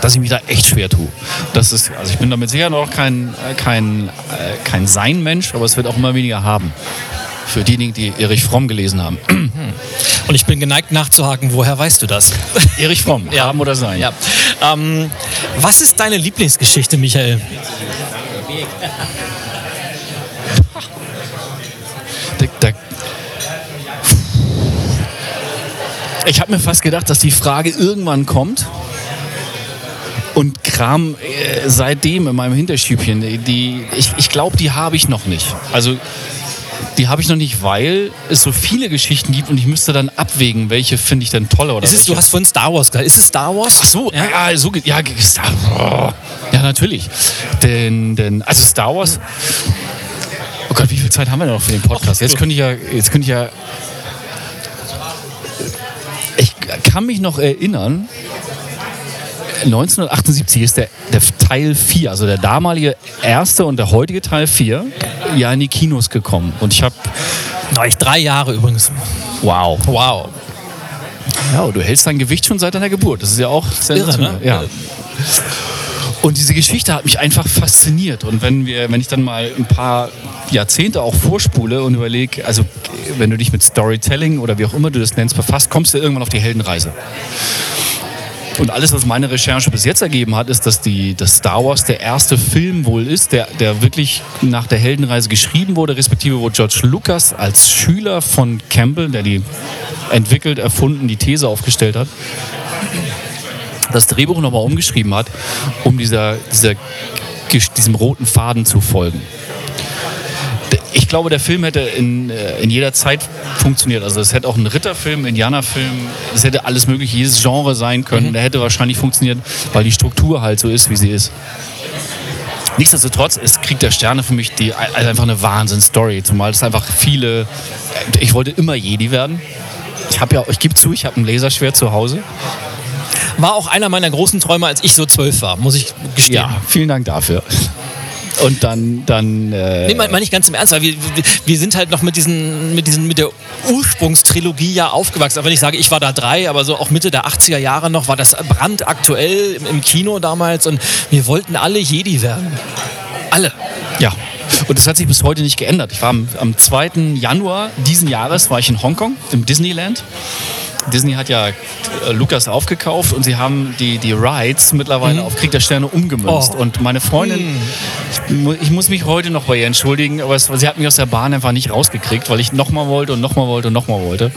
[0.00, 1.08] dass ich mich da echt schwer tue.
[1.52, 5.76] Das ist, also ich bin damit sicher noch kein, kein, äh, kein Sein-Mensch, aber es
[5.76, 6.72] wird auch immer weniger haben.
[7.46, 9.18] Für diejenigen, die Erich Fromm gelesen haben.
[10.26, 12.32] Und ich bin geneigt nachzuhaken, woher weißt du das?
[12.78, 13.44] Erich Fromm, ja.
[13.44, 14.00] haben oder sein.
[14.00, 14.12] Ja.
[14.62, 15.10] Ähm,
[15.58, 17.40] was ist deine Lieblingsgeschichte, Michael?
[26.26, 28.66] Ich habe mir fast gedacht, dass die Frage irgendwann kommt
[30.34, 33.44] und Kram äh, seitdem in meinem Hinterstübchen.
[33.44, 35.46] Die, ich ich glaube, die habe ich noch nicht.
[35.72, 35.96] Also
[36.98, 40.10] die habe ich noch nicht, weil es so viele Geschichten gibt und ich müsste dann
[40.10, 43.06] abwägen, welche finde ich denn toller oder ist, Du hast von Star Wars gesagt.
[43.06, 43.80] Ist es Star Wars?
[43.82, 46.14] Ach so, ja, ja so ja, Star Wars.
[46.52, 47.08] Ja, natürlich.
[47.62, 49.18] Denn, denn, also Star Wars.
[50.70, 52.20] Oh Gott, wie viel Zeit haben wir noch für den Podcast?
[52.20, 53.48] Jetzt könnte ich ja, jetzt könnte ich ja.
[56.36, 58.08] Ich kann mich noch erinnern,
[59.64, 64.84] 1978 ist der, der Teil 4, also der damalige erste und der heutige Teil 4,
[65.36, 66.52] ja in die Kinos gekommen.
[66.60, 66.94] Und ich habe.
[67.74, 68.90] Na, ich drei Jahre übrigens.
[69.42, 69.78] Wow.
[69.86, 70.28] Wow.
[71.52, 73.22] Ja, du hältst dein Gewicht schon seit deiner Geburt.
[73.22, 74.40] Das ist ja auch sehr irre, ne?
[74.42, 74.64] Ja.
[76.22, 78.24] Und diese Geschichte hat mich einfach fasziniert.
[78.24, 80.10] Und wenn, wir, wenn ich dann mal ein paar
[80.50, 82.64] Jahrzehnte auch vorspule und überlege, also
[83.18, 85.98] wenn du dich mit Storytelling oder wie auch immer du das nennst befasst, kommst du
[85.98, 86.92] irgendwann auf die Heldenreise.
[88.58, 91.84] Und alles, was meine Recherche bis jetzt ergeben hat, ist, dass die, dass Star Wars
[91.84, 96.48] der erste Film wohl ist, der, der wirklich nach der Heldenreise geschrieben wurde, respektive wo
[96.50, 99.42] George Lucas als Schüler von Campbell, der die
[100.12, 102.06] entwickelt, erfunden, die These aufgestellt hat,
[103.92, 105.26] das Drehbuch nochmal umgeschrieben hat,
[105.82, 106.74] um dieser, dieser,
[107.76, 109.20] diesem roten Faden zu folgen
[110.94, 113.20] ich glaube, der Film hätte in, äh, in jeder Zeit
[113.58, 114.04] funktioniert.
[114.04, 118.28] Also es hätte auch ein Ritterfilm, Indianerfilm, es hätte alles mögliche, jedes Genre sein können.
[118.28, 118.32] Mhm.
[118.32, 119.38] Der hätte wahrscheinlich funktioniert,
[119.72, 121.32] weil die Struktur halt so ist, wie sie ist.
[122.78, 126.22] Nichtsdestotrotz ist Krieg der Sterne für mich die, also einfach eine Wahnsinn-Story.
[126.22, 127.46] Zumal es einfach viele.
[128.20, 129.40] Ich wollte immer Jedi werden.
[130.10, 132.22] Ich habe ja, ich gebe zu, ich habe ein Laserschwert zu Hause.
[133.38, 136.36] War auch einer meiner großen Träume, als ich so zwölf war, muss ich gestehen.
[136.36, 137.42] Ja, vielen Dank dafür.
[138.42, 139.04] Und dann.
[139.06, 140.94] dann äh nee, meine ich ganz im Ernst, weil wir,
[141.46, 143.30] wir sind halt noch mit, diesen, mit, diesen, mit der
[143.70, 145.38] Ursprungstrilogie ja aufgewachsen.
[145.38, 147.90] Aber wenn ich sage, ich war da drei, aber so auch Mitte der 80er Jahre
[147.90, 150.80] noch, war das brandaktuell im, im Kino damals und
[151.10, 152.52] wir wollten alle Jedi werden.
[153.30, 153.52] Alle.
[153.98, 154.12] Ja.
[154.68, 155.92] Und das hat sich bis heute nicht geändert.
[155.92, 157.14] Ich war am, am 2.
[157.14, 160.04] Januar diesen Jahres war ich in Hongkong, im Disneyland.
[160.92, 161.52] Disney hat ja äh,
[162.12, 165.26] Lukas aufgekauft und sie haben die, die Rides mittlerweile mhm.
[165.26, 166.52] auf Krieg der Sterne umgemünzt.
[166.56, 166.60] Oh.
[166.60, 167.54] Und meine Freundin,
[168.28, 168.50] mhm.
[168.52, 170.96] ich, ich, muss mich heute noch bei ihr entschuldigen, aber es, sie hat mich aus
[170.96, 174.30] der Bahn einfach nicht rausgekriegt, weil ich nochmal wollte und nochmal wollte und nochmal wollte.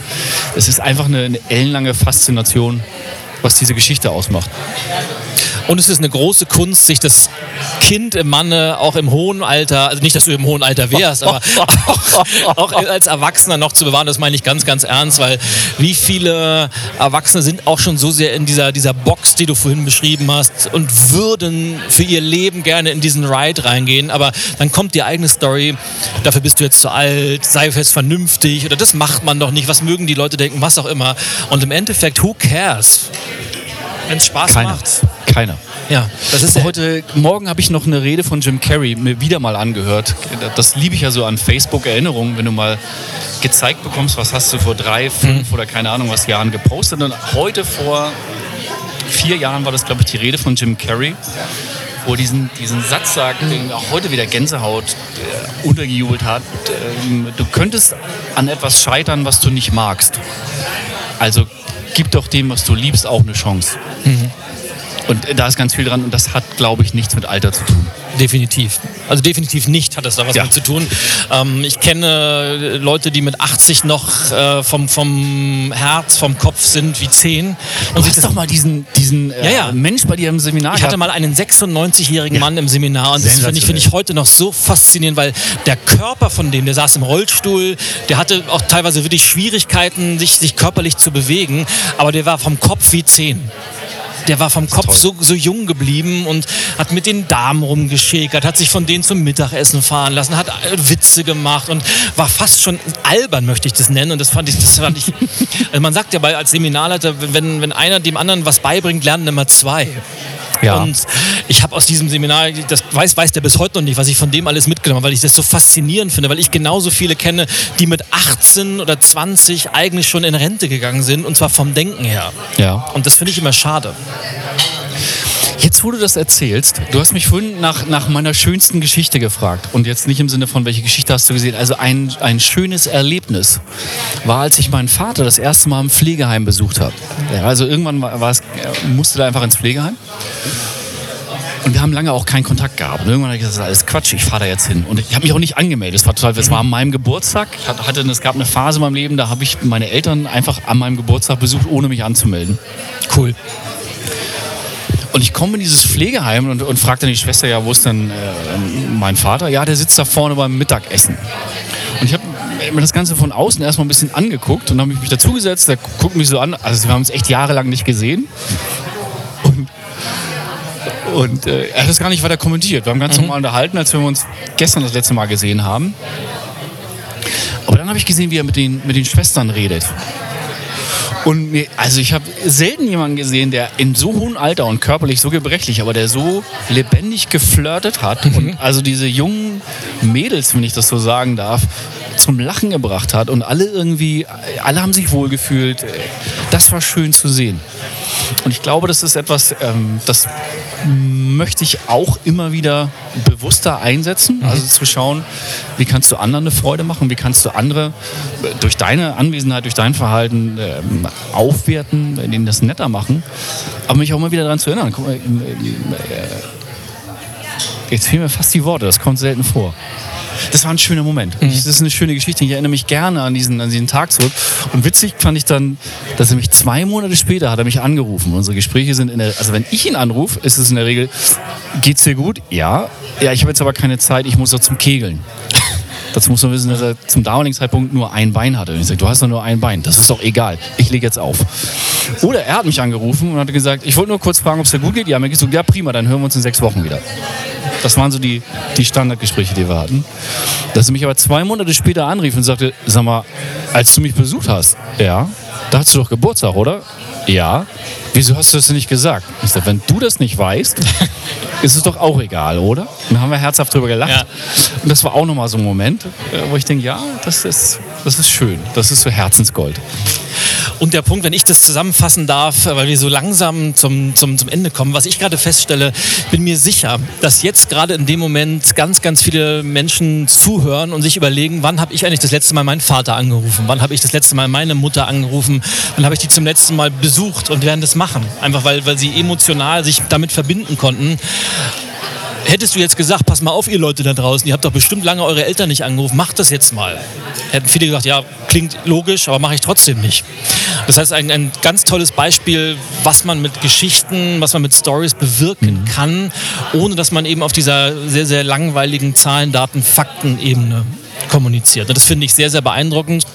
[0.56, 2.80] Es ist einfach eine, eine ellenlange Faszination,
[3.42, 4.50] was diese Geschichte ausmacht.
[5.68, 7.28] Und es ist eine große Kunst, sich das
[7.80, 11.22] Kind im Manne auch im hohen Alter, also nicht, dass du im hohen Alter wärst,
[11.22, 11.40] aber
[11.86, 15.38] auch, auch als Erwachsener noch zu bewahren, das meine ich ganz, ganz ernst, weil
[15.76, 19.84] wie viele Erwachsene sind auch schon so sehr in dieser, dieser Box, die du vorhin
[19.84, 24.94] beschrieben hast und würden für ihr Leben gerne in diesen Ride reingehen, aber dann kommt
[24.94, 25.76] die eigene Story,
[26.24, 29.68] dafür bist du jetzt zu alt, sei fest vernünftig oder das macht man doch nicht,
[29.68, 31.14] was mögen die Leute denken, was auch immer.
[31.50, 33.10] Und im Endeffekt, who cares?
[34.08, 34.70] Wenn es Spaß Keiner.
[34.70, 35.02] macht.
[35.26, 35.58] Keiner.
[35.88, 37.02] Ja, das ist heute.
[37.14, 40.14] Morgen habe ich noch eine Rede von Jim Carrey mir wieder mal angehört.
[40.56, 42.78] Das liebe ich ja so an Facebook-Erinnerungen, wenn du mal
[43.40, 45.54] gezeigt bekommst, was hast du vor drei, fünf mhm.
[45.54, 47.02] oder keine Ahnung was Jahren gepostet.
[47.02, 48.10] Und heute vor
[49.08, 51.14] vier Jahren war das, glaube ich, die Rede von Jim Carrey
[52.06, 56.42] wo diesen, diesen Satz sagt, den auch heute wieder Gänsehaut äh, untergejubelt hat.
[57.04, 57.94] Ähm, du könntest
[58.34, 60.18] an etwas scheitern, was du nicht magst.
[61.18, 61.46] Also
[61.94, 63.78] gib doch dem, was du liebst, auch eine Chance.
[64.04, 64.30] Mhm.
[65.08, 67.64] Und da ist ganz viel dran und das hat, glaube ich, nichts mit Alter zu
[67.64, 67.86] tun.
[68.20, 68.78] Definitiv.
[69.08, 70.44] Also definitiv nicht hat das da was ja.
[70.44, 70.86] mit zu tun.
[71.30, 77.00] Ähm, ich kenne Leute, die mit 80 noch äh, vom, vom Herz, vom Kopf sind
[77.00, 77.56] wie 10.
[77.94, 79.72] Und du hast doch mal diesen, diesen äh, ja, ja.
[79.72, 80.76] Mensch bei dir im Seminar.
[80.76, 84.12] Ich hatte mal einen 96-jährigen Mann im Seminar und das finde ich, find ich heute
[84.12, 85.32] noch so faszinierend, weil
[85.64, 87.76] der Körper von dem, der saß im Rollstuhl,
[88.10, 92.60] der hatte auch teilweise wirklich Schwierigkeiten, sich, sich körperlich zu bewegen, aber der war vom
[92.60, 93.40] Kopf wie 10
[94.28, 98.56] der war vom Kopf so, so jung geblieben und hat mit den Damen rumgeschäkert, hat
[98.56, 101.82] sich von denen zum Mittagessen fahren lassen, hat äh, Witze gemacht und
[102.16, 104.12] war fast schon albern, möchte ich das nennen.
[104.12, 105.12] Und das fand ich, das fand ich.
[105.70, 109.26] Also man sagt ja bei, als Seminarleiter, wenn, wenn einer dem anderen was beibringt, lernen
[109.26, 109.88] immer zwei.
[110.62, 110.82] Ja.
[110.82, 111.06] Und
[111.48, 114.16] ich habe aus diesem Seminar, das weiß, weiß der bis heute noch nicht, was ich
[114.16, 117.16] von dem alles mitgenommen habe, weil ich das so faszinierend finde, weil ich genauso viele
[117.16, 117.46] kenne,
[117.78, 122.04] die mit 18 oder 20 eigentlich schon in Rente gegangen sind und zwar vom Denken
[122.04, 122.32] her.
[122.56, 122.74] Ja.
[122.94, 123.94] Und das finde ich immer schade.
[125.58, 129.68] Jetzt, wo du das erzählst, du hast mich vorhin nach, nach meiner schönsten Geschichte gefragt.
[129.72, 131.56] Und jetzt nicht im Sinne von, welche Geschichte hast du gesehen.
[131.56, 133.60] Also ein, ein schönes Erlebnis
[134.24, 136.92] war, als ich meinen Vater das erste Mal im Pflegeheim besucht habe.
[137.34, 138.42] Ja, also irgendwann war, war es,
[138.94, 139.96] musste er einfach ins Pflegeheim.
[141.64, 143.02] Und wir haben lange auch keinen Kontakt gehabt.
[143.02, 144.84] Und irgendwann habe ich gesagt, das ist alles Quatsch, ich fahre da jetzt hin.
[144.88, 146.00] Und ich habe mich auch nicht angemeldet.
[146.00, 147.48] Es war total, es war an meinem Geburtstag.
[147.60, 150.60] Ich hatte, es gab eine Phase in meinem Leben, da habe ich meine Eltern einfach
[150.66, 152.58] an meinem Geburtstag besucht, ohne mich anzumelden.
[153.14, 153.34] Cool.
[155.12, 157.84] Und ich komme in dieses Pflegeheim und, und frage dann die Schwester, ja, wo ist
[157.84, 158.14] denn äh,
[158.98, 159.48] mein Vater?
[159.48, 161.16] Ja, der sitzt da vorne beim Mittagessen.
[162.00, 162.22] Und ich habe
[162.72, 165.68] mir das Ganze von außen erstmal ein bisschen angeguckt und habe mich dazugesetzt.
[165.68, 166.54] Der guckt mich so an.
[166.54, 168.28] Also wir haben uns echt jahrelang nicht gesehen.
[169.44, 169.68] Und,
[171.14, 172.84] und äh, er hat das gar nicht weiter kommentiert.
[172.84, 173.22] Wir haben ganz mhm.
[173.22, 175.94] normal unterhalten, als wir uns gestern das letzte Mal gesehen haben.
[177.66, 179.84] Aber dann habe ich gesehen, wie er mit den, mit den Schwestern redet.
[181.28, 185.20] Und mir, also ich habe selten jemanden gesehen, der in so hohem Alter und körperlich
[185.20, 188.36] so gebrechlich, aber der so lebendig geflirtet hat mhm.
[188.36, 189.60] und also diese jungen
[190.00, 191.64] Mädels, wenn ich das so sagen darf,
[192.18, 194.26] zum Lachen gebracht hat und alle irgendwie,
[194.62, 195.84] alle haben sich wohlgefühlt.
[196.50, 197.60] Das war schön zu sehen.
[198.44, 200.26] Und ich glaube, das ist etwas, ähm, das
[200.86, 202.90] möchte ich auch immer wieder
[203.24, 204.38] bewusster einsetzen.
[204.40, 204.48] Mhm.
[204.48, 205.24] Also zu schauen,
[205.76, 207.92] wie kannst du anderen eine Freude machen, wie kannst du andere
[208.42, 213.22] äh, durch deine Anwesenheit, durch dein Verhalten ähm, aufwerten, denen das netter machen.
[213.86, 214.94] Aber mich auch immer wieder daran zu erinnern.
[214.98, 215.20] Mal, äh,
[217.90, 219.74] jetzt fehlen mir fast die Worte, das kommt selten vor
[220.52, 221.40] das war ein schöner Moment.
[221.40, 221.48] Mhm.
[221.48, 222.44] Das ist eine schöne Geschichte.
[222.44, 224.32] Ich erinnere mich gerne an diesen, an diesen Tag zurück.
[224.72, 225.78] Und witzig fand ich dann,
[226.16, 228.32] dass er mich zwei Monate später hat er mich angerufen.
[228.34, 231.08] Unsere Gespräche sind in der, also wenn ich ihn anrufe, ist es in der Regel,
[231.82, 232.40] geht's dir gut?
[232.50, 232.88] Ja.
[233.20, 235.20] Ja, ich habe jetzt aber keine Zeit, ich muss doch zum Kegeln.
[236.14, 238.72] Dazu muss man wissen, dass er zum damaligen Zeitpunkt nur ein Bein hatte.
[238.72, 239.82] Und ich sage, du hast doch nur ein Bein.
[239.82, 240.58] Das ist doch egal.
[240.78, 241.38] Ich lege jetzt auf.
[242.22, 244.72] Oder er hat mich angerufen und hat gesagt, ich wollte nur kurz fragen, ob es
[244.72, 245.08] dir gut geht.
[245.08, 246.98] Ja, mir geht's so, ja prima, dann hören wir uns in sechs Wochen wieder.
[247.82, 248.42] Das waren so die,
[248.76, 250.04] die Standardgespräche, die wir hatten.
[250.74, 253.24] Dass er mich aber zwei Monate später anrief und sagte, sag mal,
[253.72, 255.28] als du mich besucht hast, ja,
[255.70, 256.82] da hast du doch Geburtstag, oder?
[257.26, 257.66] Ja.
[258.14, 259.26] Wieso hast du das nicht gesagt?
[259.42, 260.80] Ich sage, wenn du das nicht weißt,
[261.62, 262.82] ist es doch auch egal, oder?
[262.82, 264.10] Und dann haben wir herzhaft drüber gelacht.
[264.10, 264.24] Ja.
[264.82, 267.80] Und das war auch nochmal so ein Moment, äh, wo ich denke, ja, das ist,
[268.04, 268.58] das ist schön.
[268.74, 269.78] Das ist so Herzensgold.
[270.78, 274.48] Und der Punkt, wenn ich das zusammenfassen darf, weil wir so langsam zum, zum, zum
[274.48, 275.92] Ende kommen, was ich gerade feststelle,
[276.30, 281.02] bin mir sicher, dass jetzt gerade in dem Moment ganz, ganz viele Menschen zuhören und
[281.02, 283.64] sich überlegen, wann habe ich eigentlich das letzte Mal meinen Vater angerufen?
[283.66, 285.62] Wann habe ich das letzte Mal meine Mutter angerufen?
[285.96, 288.24] Wann habe ich die zum letzten Mal besucht und werden das machen?
[288.40, 291.18] Einfach weil, weil sie emotional sich damit verbinden konnten.
[292.48, 295.04] Hättest du jetzt gesagt, pass mal auf, ihr Leute da draußen, ihr habt doch bestimmt
[295.04, 296.98] lange eure Eltern nicht angerufen, macht das jetzt mal.
[297.50, 300.24] Hätten viele gesagt, ja, klingt logisch, aber mache ich trotzdem nicht.
[300.86, 305.12] Das heißt, ein, ein ganz tolles Beispiel, was man mit Geschichten, was man mit Stories
[305.12, 306.32] bewirken kann,
[306.72, 310.86] ohne dass man eben auf dieser sehr, sehr langweiligen Zahlen, Daten, Fakten-Ebene
[311.28, 311.90] kommuniziert.
[311.90, 313.26] Und das finde ich sehr, sehr beeindruckend.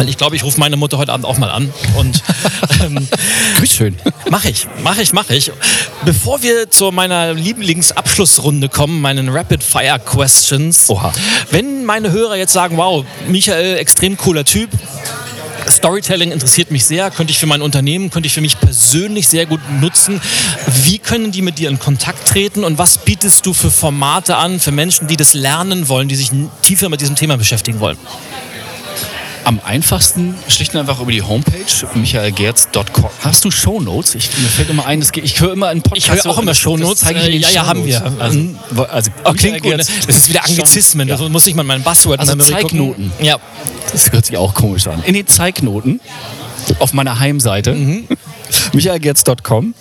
[0.00, 1.70] Weil ich glaube, ich rufe meine Mutter heute Abend auch mal an.
[1.94, 2.22] Und
[2.82, 3.06] ähm,
[3.70, 3.98] Schön.
[4.30, 5.52] Mache ich, mache ich, mache ich.
[6.06, 10.88] Bevor wir zu meiner Lieblingsabschlussrunde kommen, meinen Rapid Fire Questions.
[10.88, 11.12] Oha.
[11.50, 14.70] Wenn meine Hörer jetzt sagen, wow, Michael, extrem cooler Typ.
[15.68, 19.44] Storytelling interessiert mich sehr, könnte ich für mein Unternehmen, könnte ich für mich persönlich sehr
[19.44, 20.18] gut nutzen.
[20.84, 24.60] Wie können die mit dir in Kontakt treten und was bietest du für Formate an
[24.60, 26.30] für Menschen, die das lernen wollen, die sich
[26.62, 27.98] tiefer mit diesem Thema beschäftigen wollen?
[29.44, 31.64] Am einfachsten schlicht und einfach über die Homepage
[31.94, 33.08] michaelgerz.com.
[33.22, 34.14] Hast du Shownotes?
[34.14, 36.18] Ich, mir fällt immer ein, das geht, ich höre immer einen Podcast.
[36.18, 37.00] Ich höre auch immer das- Shownotes.
[37.00, 38.02] das zeige ich in den ja, ja, haben wir.
[38.18, 38.40] Also,
[38.90, 39.72] also Oh, klingt gut.
[39.72, 39.76] Ne?
[39.78, 41.08] Das ist wieder Anglizismen.
[41.08, 41.16] Ja.
[41.16, 42.36] Da muss ich mal mein Buzzword Also.
[42.36, 43.12] Zeignoten.
[43.20, 43.36] Ja.
[43.92, 45.02] Das hört sich auch komisch an.
[45.04, 46.00] In den Zeignoten
[46.78, 48.06] auf meiner Heimseite Mhm.
[48.72, 49.74] michaelgerz.com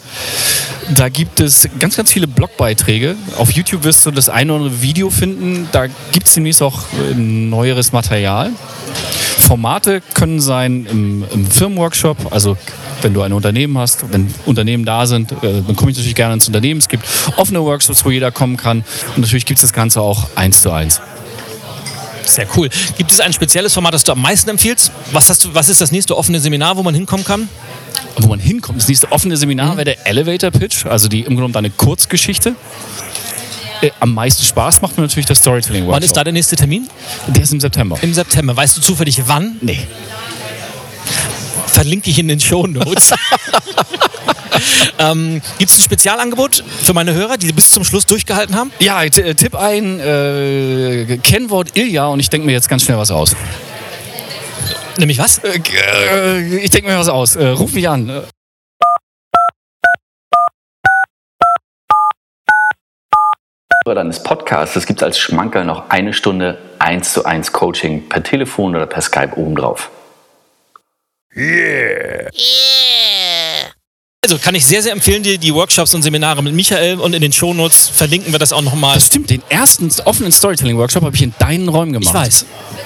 [0.96, 3.16] da gibt es ganz, ganz viele Blogbeiträge.
[3.38, 5.68] Auf YouTube wirst du das eine oder andere Video finden.
[5.72, 6.80] Da gibt es demnächst auch
[7.12, 8.50] äh, neueres Material.
[9.50, 12.56] Formate können sein im, im Firmenworkshop, also
[13.02, 16.36] wenn du ein Unternehmen hast, wenn Unternehmen da sind, äh, dann komme ich natürlich gerne
[16.36, 16.80] ins Unternehmen.
[16.80, 17.04] Es gibt
[17.36, 18.84] offene Workshops, wo jeder kommen kann.
[19.16, 21.02] Und natürlich gibt es das Ganze auch eins zu eins.
[22.26, 22.70] Sehr cool.
[22.96, 24.92] Gibt es ein spezielles Format, das du am meisten empfiehlst?
[25.14, 27.50] Was, hast du, was ist das nächste offene Seminar, wo man hinkommen kann?
[28.22, 28.80] wo man hinkommt.
[28.80, 32.56] Das nächste offene Seminar wäre der Elevator Pitch, also die im Grunde genommen eine Kurzgeschichte.
[33.82, 35.96] Äh, am meisten Spaß macht mir natürlich der Storytelling Workshop.
[35.96, 36.88] Wann ist da der nächste Termin?
[37.28, 37.98] Der ist im September.
[38.02, 38.56] Im September.
[38.56, 39.58] Weißt du zufällig wann?
[39.62, 39.80] Nee.
[41.68, 43.14] Verlinke ich in den Show Notes.
[45.00, 48.72] ähm, Gibt es ein Spezialangebot für meine Hörer, die bis zum Schluss durchgehalten haben?
[48.80, 53.12] Ja, äh, tipp ein äh, Kennwort Ilja und ich denke mir jetzt ganz schnell was
[53.12, 53.36] aus.
[54.98, 55.38] Nämlich was?
[55.40, 57.38] Äh, äh, ich denke mir was aus.
[57.38, 58.24] Äh, ruf mich an.
[63.90, 68.24] Äh, deines Podcasts gibt es als Schmankerl noch eine Stunde 1 zu 1 Coaching per
[68.24, 69.90] Telefon oder per Skype obendrauf.
[74.22, 77.22] Also kann ich sehr, sehr empfehlen, dir die Workshops und Seminare mit Michael und in
[77.22, 78.96] den Shownotes verlinken wir das auch nochmal.
[78.96, 82.14] das stimmt, den ersten offenen Storytelling Workshop habe ich in deinen Räumen gemacht.
[82.14, 82.46] Ich weiß.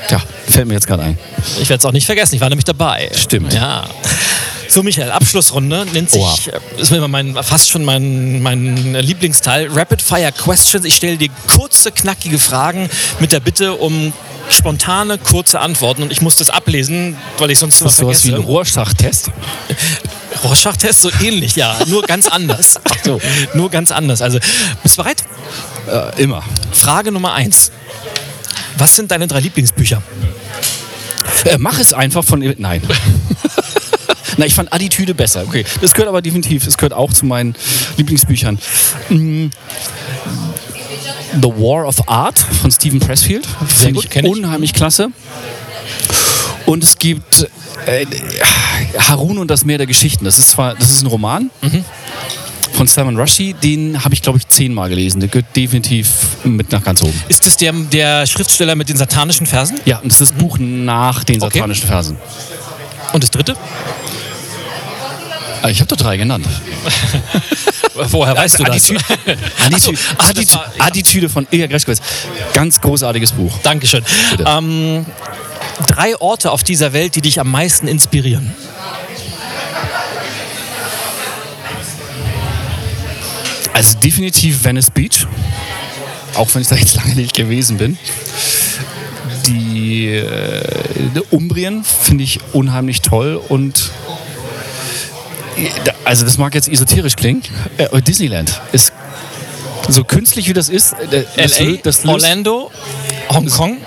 [0.10, 1.20] Ja, fällt mir jetzt gerade ein.
[1.60, 3.10] Ich werde es auch nicht vergessen, ich war nämlich dabei.
[3.14, 3.54] Stimmt.
[3.54, 3.86] Ja.
[4.74, 6.36] So, Michael, Abschlussrunde nennt sich, Oha.
[6.48, 10.84] äh, ist mir immer mein, fast schon mein, mein Lieblingsteil, Rapid Fire Questions.
[10.84, 14.14] Ich stelle dir kurze, knackige Fragen mit der Bitte um
[14.50, 18.24] spontane, kurze Antworten und ich muss das ablesen, weil ich sonst was Das ist sowas
[18.24, 18.52] wie ein vergesse.
[18.52, 19.32] Rohrschachtest.
[20.44, 22.80] Rorschach-Test, so ähnlich, ja, nur ganz anders.
[22.84, 23.22] Ach so.
[23.54, 24.24] Nur ganz anders.
[24.24, 24.40] Also,
[24.82, 25.24] bist du bereit?
[25.88, 26.42] Äh, immer.
[26.72, 27.72] Frage Nummer eins.
[28.80, 30.02] Was sind deine drei Lieblingsbücher?
[31.46, 32.40] Äh, mach es einfach von.
[32.58, 32.82] Nein.
[34.38, 35.44] Na, ich fand Attitüde besser.
[35.48, 36.66] Okay, das gehört aber definitiv.
[36.68, 37.56] Es gehört auch zu meinen
[37.98, 38.58] Lieblingsbüchern.
[39.10, 39.48] Mm.
[41.42, 43.46] The War of Art von Stephen Pressfield.
[43.68, 44.24] Finde gut, ich ich.
[44.26, 45.10] unheimlich klasse.
[46.66, 47.48] Und es gibt
[47.88, 48.06] äh,
[49.10, 50.26] Harun und das Meer der Geschichten.
[50.26, 51.50] Das ist zwar, das ist ein Roman
[52.74, 53.54] von Salman Rushdie.
[53.54, 55.20] Den habe ich, glaube ich, zehnmal gelesen.
[55.20, 56.08] Der gehört definitiv
[56.44, 57.20] mit nach ganz oben.
[57.30, 59.80] Ist es der, der Schriftsteller mit den satanischen Versen?
[59.86, 61.58] Ja, und das ist das Buch nach den Okay.
[61.58, 62.18] satanischen Versen.
[63.12, 63.56] Und das dritte?
[65.64, 66.46] Ah, Ich habe doch drei genannt.
[67.94, 68.92] Woher weißt du das?
[69.66, 72.02] Attitüde, Attitüde, Attitüde, von Ilja Greschkowitz.
[72.54, 73.58] Ganz großartiges Buch.
[73.64, 74.04] Dankeschön.
[74.46, 75.06] Ähm,
[75.88, 78.54] drei Orte auf dieser Welt, die dich am meisten inspirieren.
[83.72, 85.26] Also definitiv Venice Beach.
[86.36, 87.98] Auch wenn ich da jetzt lange nicht gewesen bin.
[89.48, 93.92] die äh, Umbrien finde ich unheimlich toll und
[96.06, 97.42] also das mag jetzt esoterisch klingen.
[97.78, 98.94] Äh, Disneyland ist
[99.90, 100.94] so künstlich wie das ist.
[100.94, 102.72] Äh, das, LA, das Orlando,
[103.30, 103.78] Hongkong.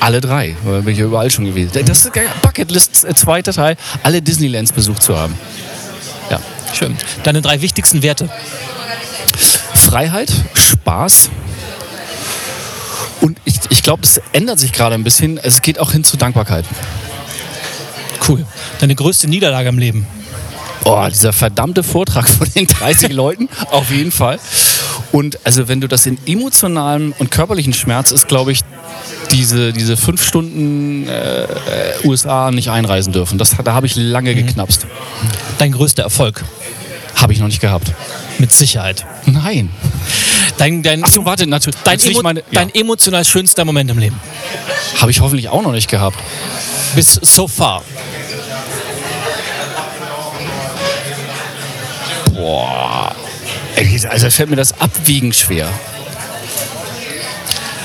[0.00, 0.56] alle drei.
[0.64, 1.72] Da bin ich ja überall schon gewesen.
[1.84, 2.12] Das ist.
[2.42, 5.34] Bucketlist, äh, zweiter Teil, alle Disneylands besucht zu haben.
[6.30, 6.40] Ja.
[6.72, 6.96] Schön.
[7.22, 8.28] Deine drei wichtigsten Werte.
[9.74, 11.30] Freiheit, Spaß.
[13.20, 15.38] Und ich, ich glaube, es ändert sich gerade ein bisschen.
[15.38, 16.64] Es geht auch hin zu Dankbarkeit.
[18.28, 18.44] Cool.
[18.80, 20.06] Deine größte Niederlage im Leben.
[20.84, 24.38] Oh, dieser verdammte Vortrag von den 30 Leuten, auf jeden Fall.
[25.12, 28.60] Und also wenn du das in emotionalem und körperlichen Schmerz ist, glaube ich,
[29.30, 31.46] diese, diese fünf Stunden äh, äh,
[32.04, 33.38] USA nicht einreisen dürfen.
[33.38, 34.86] Das, da habe ich lange geknapst.
[35.58, 36.44] Dein größter Erfolg.
[37.14, 37.92] Habe ich noch nicht gehabt.
[38.38, 39.04] Mit Sicherheit.
[39.26, 39.70] Nein.
[40.56, 41.78] Dein, dein, Achso, warte, natürlich.
[41.84, 44.20] dein, natürlich emo meine, dein emotional schönster Moment im Leben.
[44.94, 46.18] ja, habe ich hoffentlich auch noch nicht gehabt.
[46.94, 47.82] Bis so far.
[52.38, 53.14] Boah.
[54.08, 55.68] Also fällt mir das abwiegend schwer.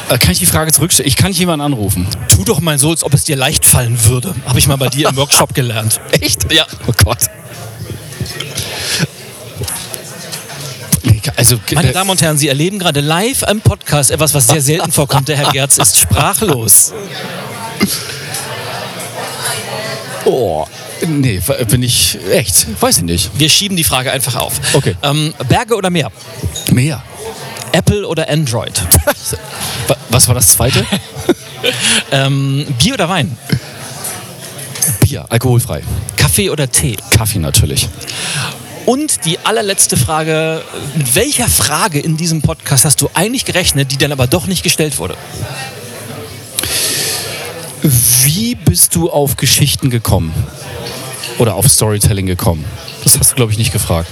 [0.09, 1.07] Äh, Kann ich die Frage zurückstellen?
[1.07, 2.07] Ich kann nicht jemanden anrufen.
[2.29, 4.35] Tu doch mal so, als ob es dir leicht fallen würde.
[4.45, 5.99] Habe ich mal bei dir im Workshop gelernt.
[6.21, 6.51] Echt?
[6.53, 6.67] Ja.
[6.87, 7.29] Oh Gott.
[11.35, 14.61] Also, Meine äh, Damen und Herren, Sie erleben gerade live im Podcast etwas, was sehr
[14.61, 15.29] selten vorkommt.
[15.29, 16.93] Der Herr Gerz ist sprachlos.
[20.25, 20.67] oh,
[21.07, 22.67] nee, bin ich echt?
[22.81, 23.31] Weiß ich nicht.
[23.37, 24.53] Wir schieben die Frage einfach auf.
[24.73, 24.95] Okay.
[25.03, 26.11] Ähm, Berge oder Meer?
[26.71, 27.03] Mehr.
[27.71, 28.81] Apple oder Android?
[29.87, 30.85] Wa- Was war das zweite?
[32.11, 33.35] ähm, Bier oder Wein?
[35.01, 35.81] Bier, alkoholfrei.
[36.17, 36.97] Kaffee oder Tee?
[37.11, 37.87] Kaffee natürlich.
[38.85, 40.61] Und die allerletzte Frage,
[40.95, 44.61] mit welcher Frage in diesem Podcast hast du eigentlich gerechnet, die dann aber doch nicht
[44.61, 45.15] gestellt wurde?
[47.83, 50.33] Wie bist du auf Geschichten gekommen?
[51.37, 52.63] Oder auf Storytelling gekommen?
[53.03, 54.09] Das hast du, glaube ich, nicht gefragt.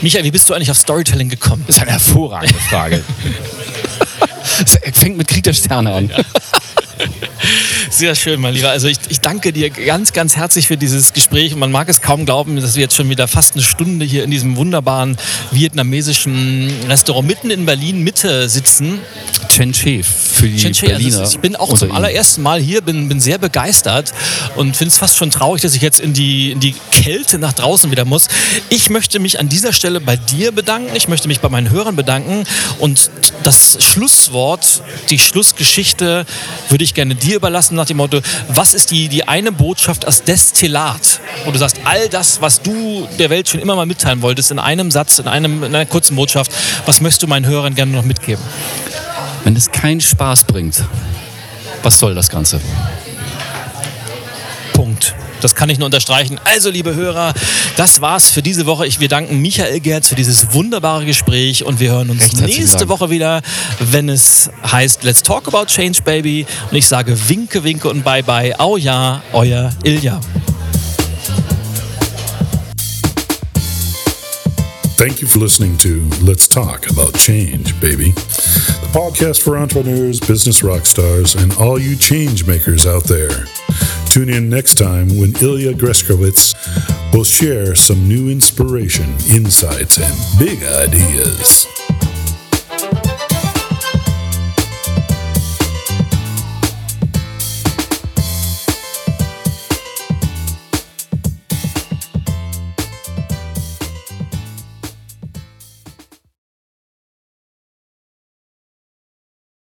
[0.00, 1.64] Michael, wie bist du eigentlich auf Storytelling gekommen?
[1.66, 3.04] Das ist eine hervorragende Frage.
[4.62, 6.10] Es fängt mit Krieg der Sterne an.
[7.90, 8.70] Sehr schön, mein Lieber.
[8.70, 11.54] Also ich, ich danke dir ganz, ganz herzlich für dieses Gespräch.
[11.56, 14.30] Man mag es kaum glauben, dass wir jetzt schon wieder fast eine Stunde hier in
[14.30, 15.16] diesem wunderbaren
[15.50, 19.00] vietnamesischen Restaurant mitten in Berlin Mitte sitzen.
[19.48, 21.20] Chen Che für die Chen Che, Berliner.
[21.20, 24.12] also ich bin auch zum allerersten Mal hier, bin, bin sehr begeistert
[24.56, 27.52] und finde es fast schon traurig, dass ich jetzt in die, in die Kälte nach
[27.52, 28.28] draußen wieder muss.
[28.68, 31.96] Ich möchte mich an dieser Stelle bei dir bedanken, ich möchte mich bei meinen Hörern
[31.96, 32.44] bedanken
[32.78, 33.10] und
[33.42, 36.26] das Schlusswort, die Schlussgeschichte
[36.68, 40.22] würde ich gerne dir überlassen nach dem Motto, was ist die, die eine Botschaft als
[40.22, 44.50] Destillat, wo du sagst, all das, was du der Welt schon immer mal mitteilen wolltest,
[44.50, 46.52] in einem Satz, in, einem, in einer kurzen Botschaft,
[46.84, 48.44] was möchtest du meinen Hörern gerne noch mitgeben?
[49.44, 50.84] Wenn es keinen Spaß bringt,
[51.82, 52.60] was soll das Ganze?
[55.40, 56.38] Das kann ich nur unterstreichen.
[56.44, 57.32] Also, liebe Hörer,
[57.76, 58.86] das war's für diese Woche.
[58.86, 62.88] Ich, wir danken Michael Gerz für dieses wunderbare Gespräch und wir hören uns Recht nächste.
[62.88, 63.42] Woche wieder,
[63.78, 66.46] wenn es heißt Let's Talk About Change, Baby.
[66.70, 68.58] Und ich sage Winke, Winke und Bye Bye.
[68.58, 70.20] Au ja, euer Ilja.
[74.96, 78.12] Thank you for listening to Let's Talk About Change, baby.
[78.92, 83.46] Podcast for entrepreneurs, business rock stars, and all you change makers out there.
[84.06, 86.54] Tune in next time when Ilya Greskowitz
[87.14, 91.68] will share some new inspiration, insights, and big ideas.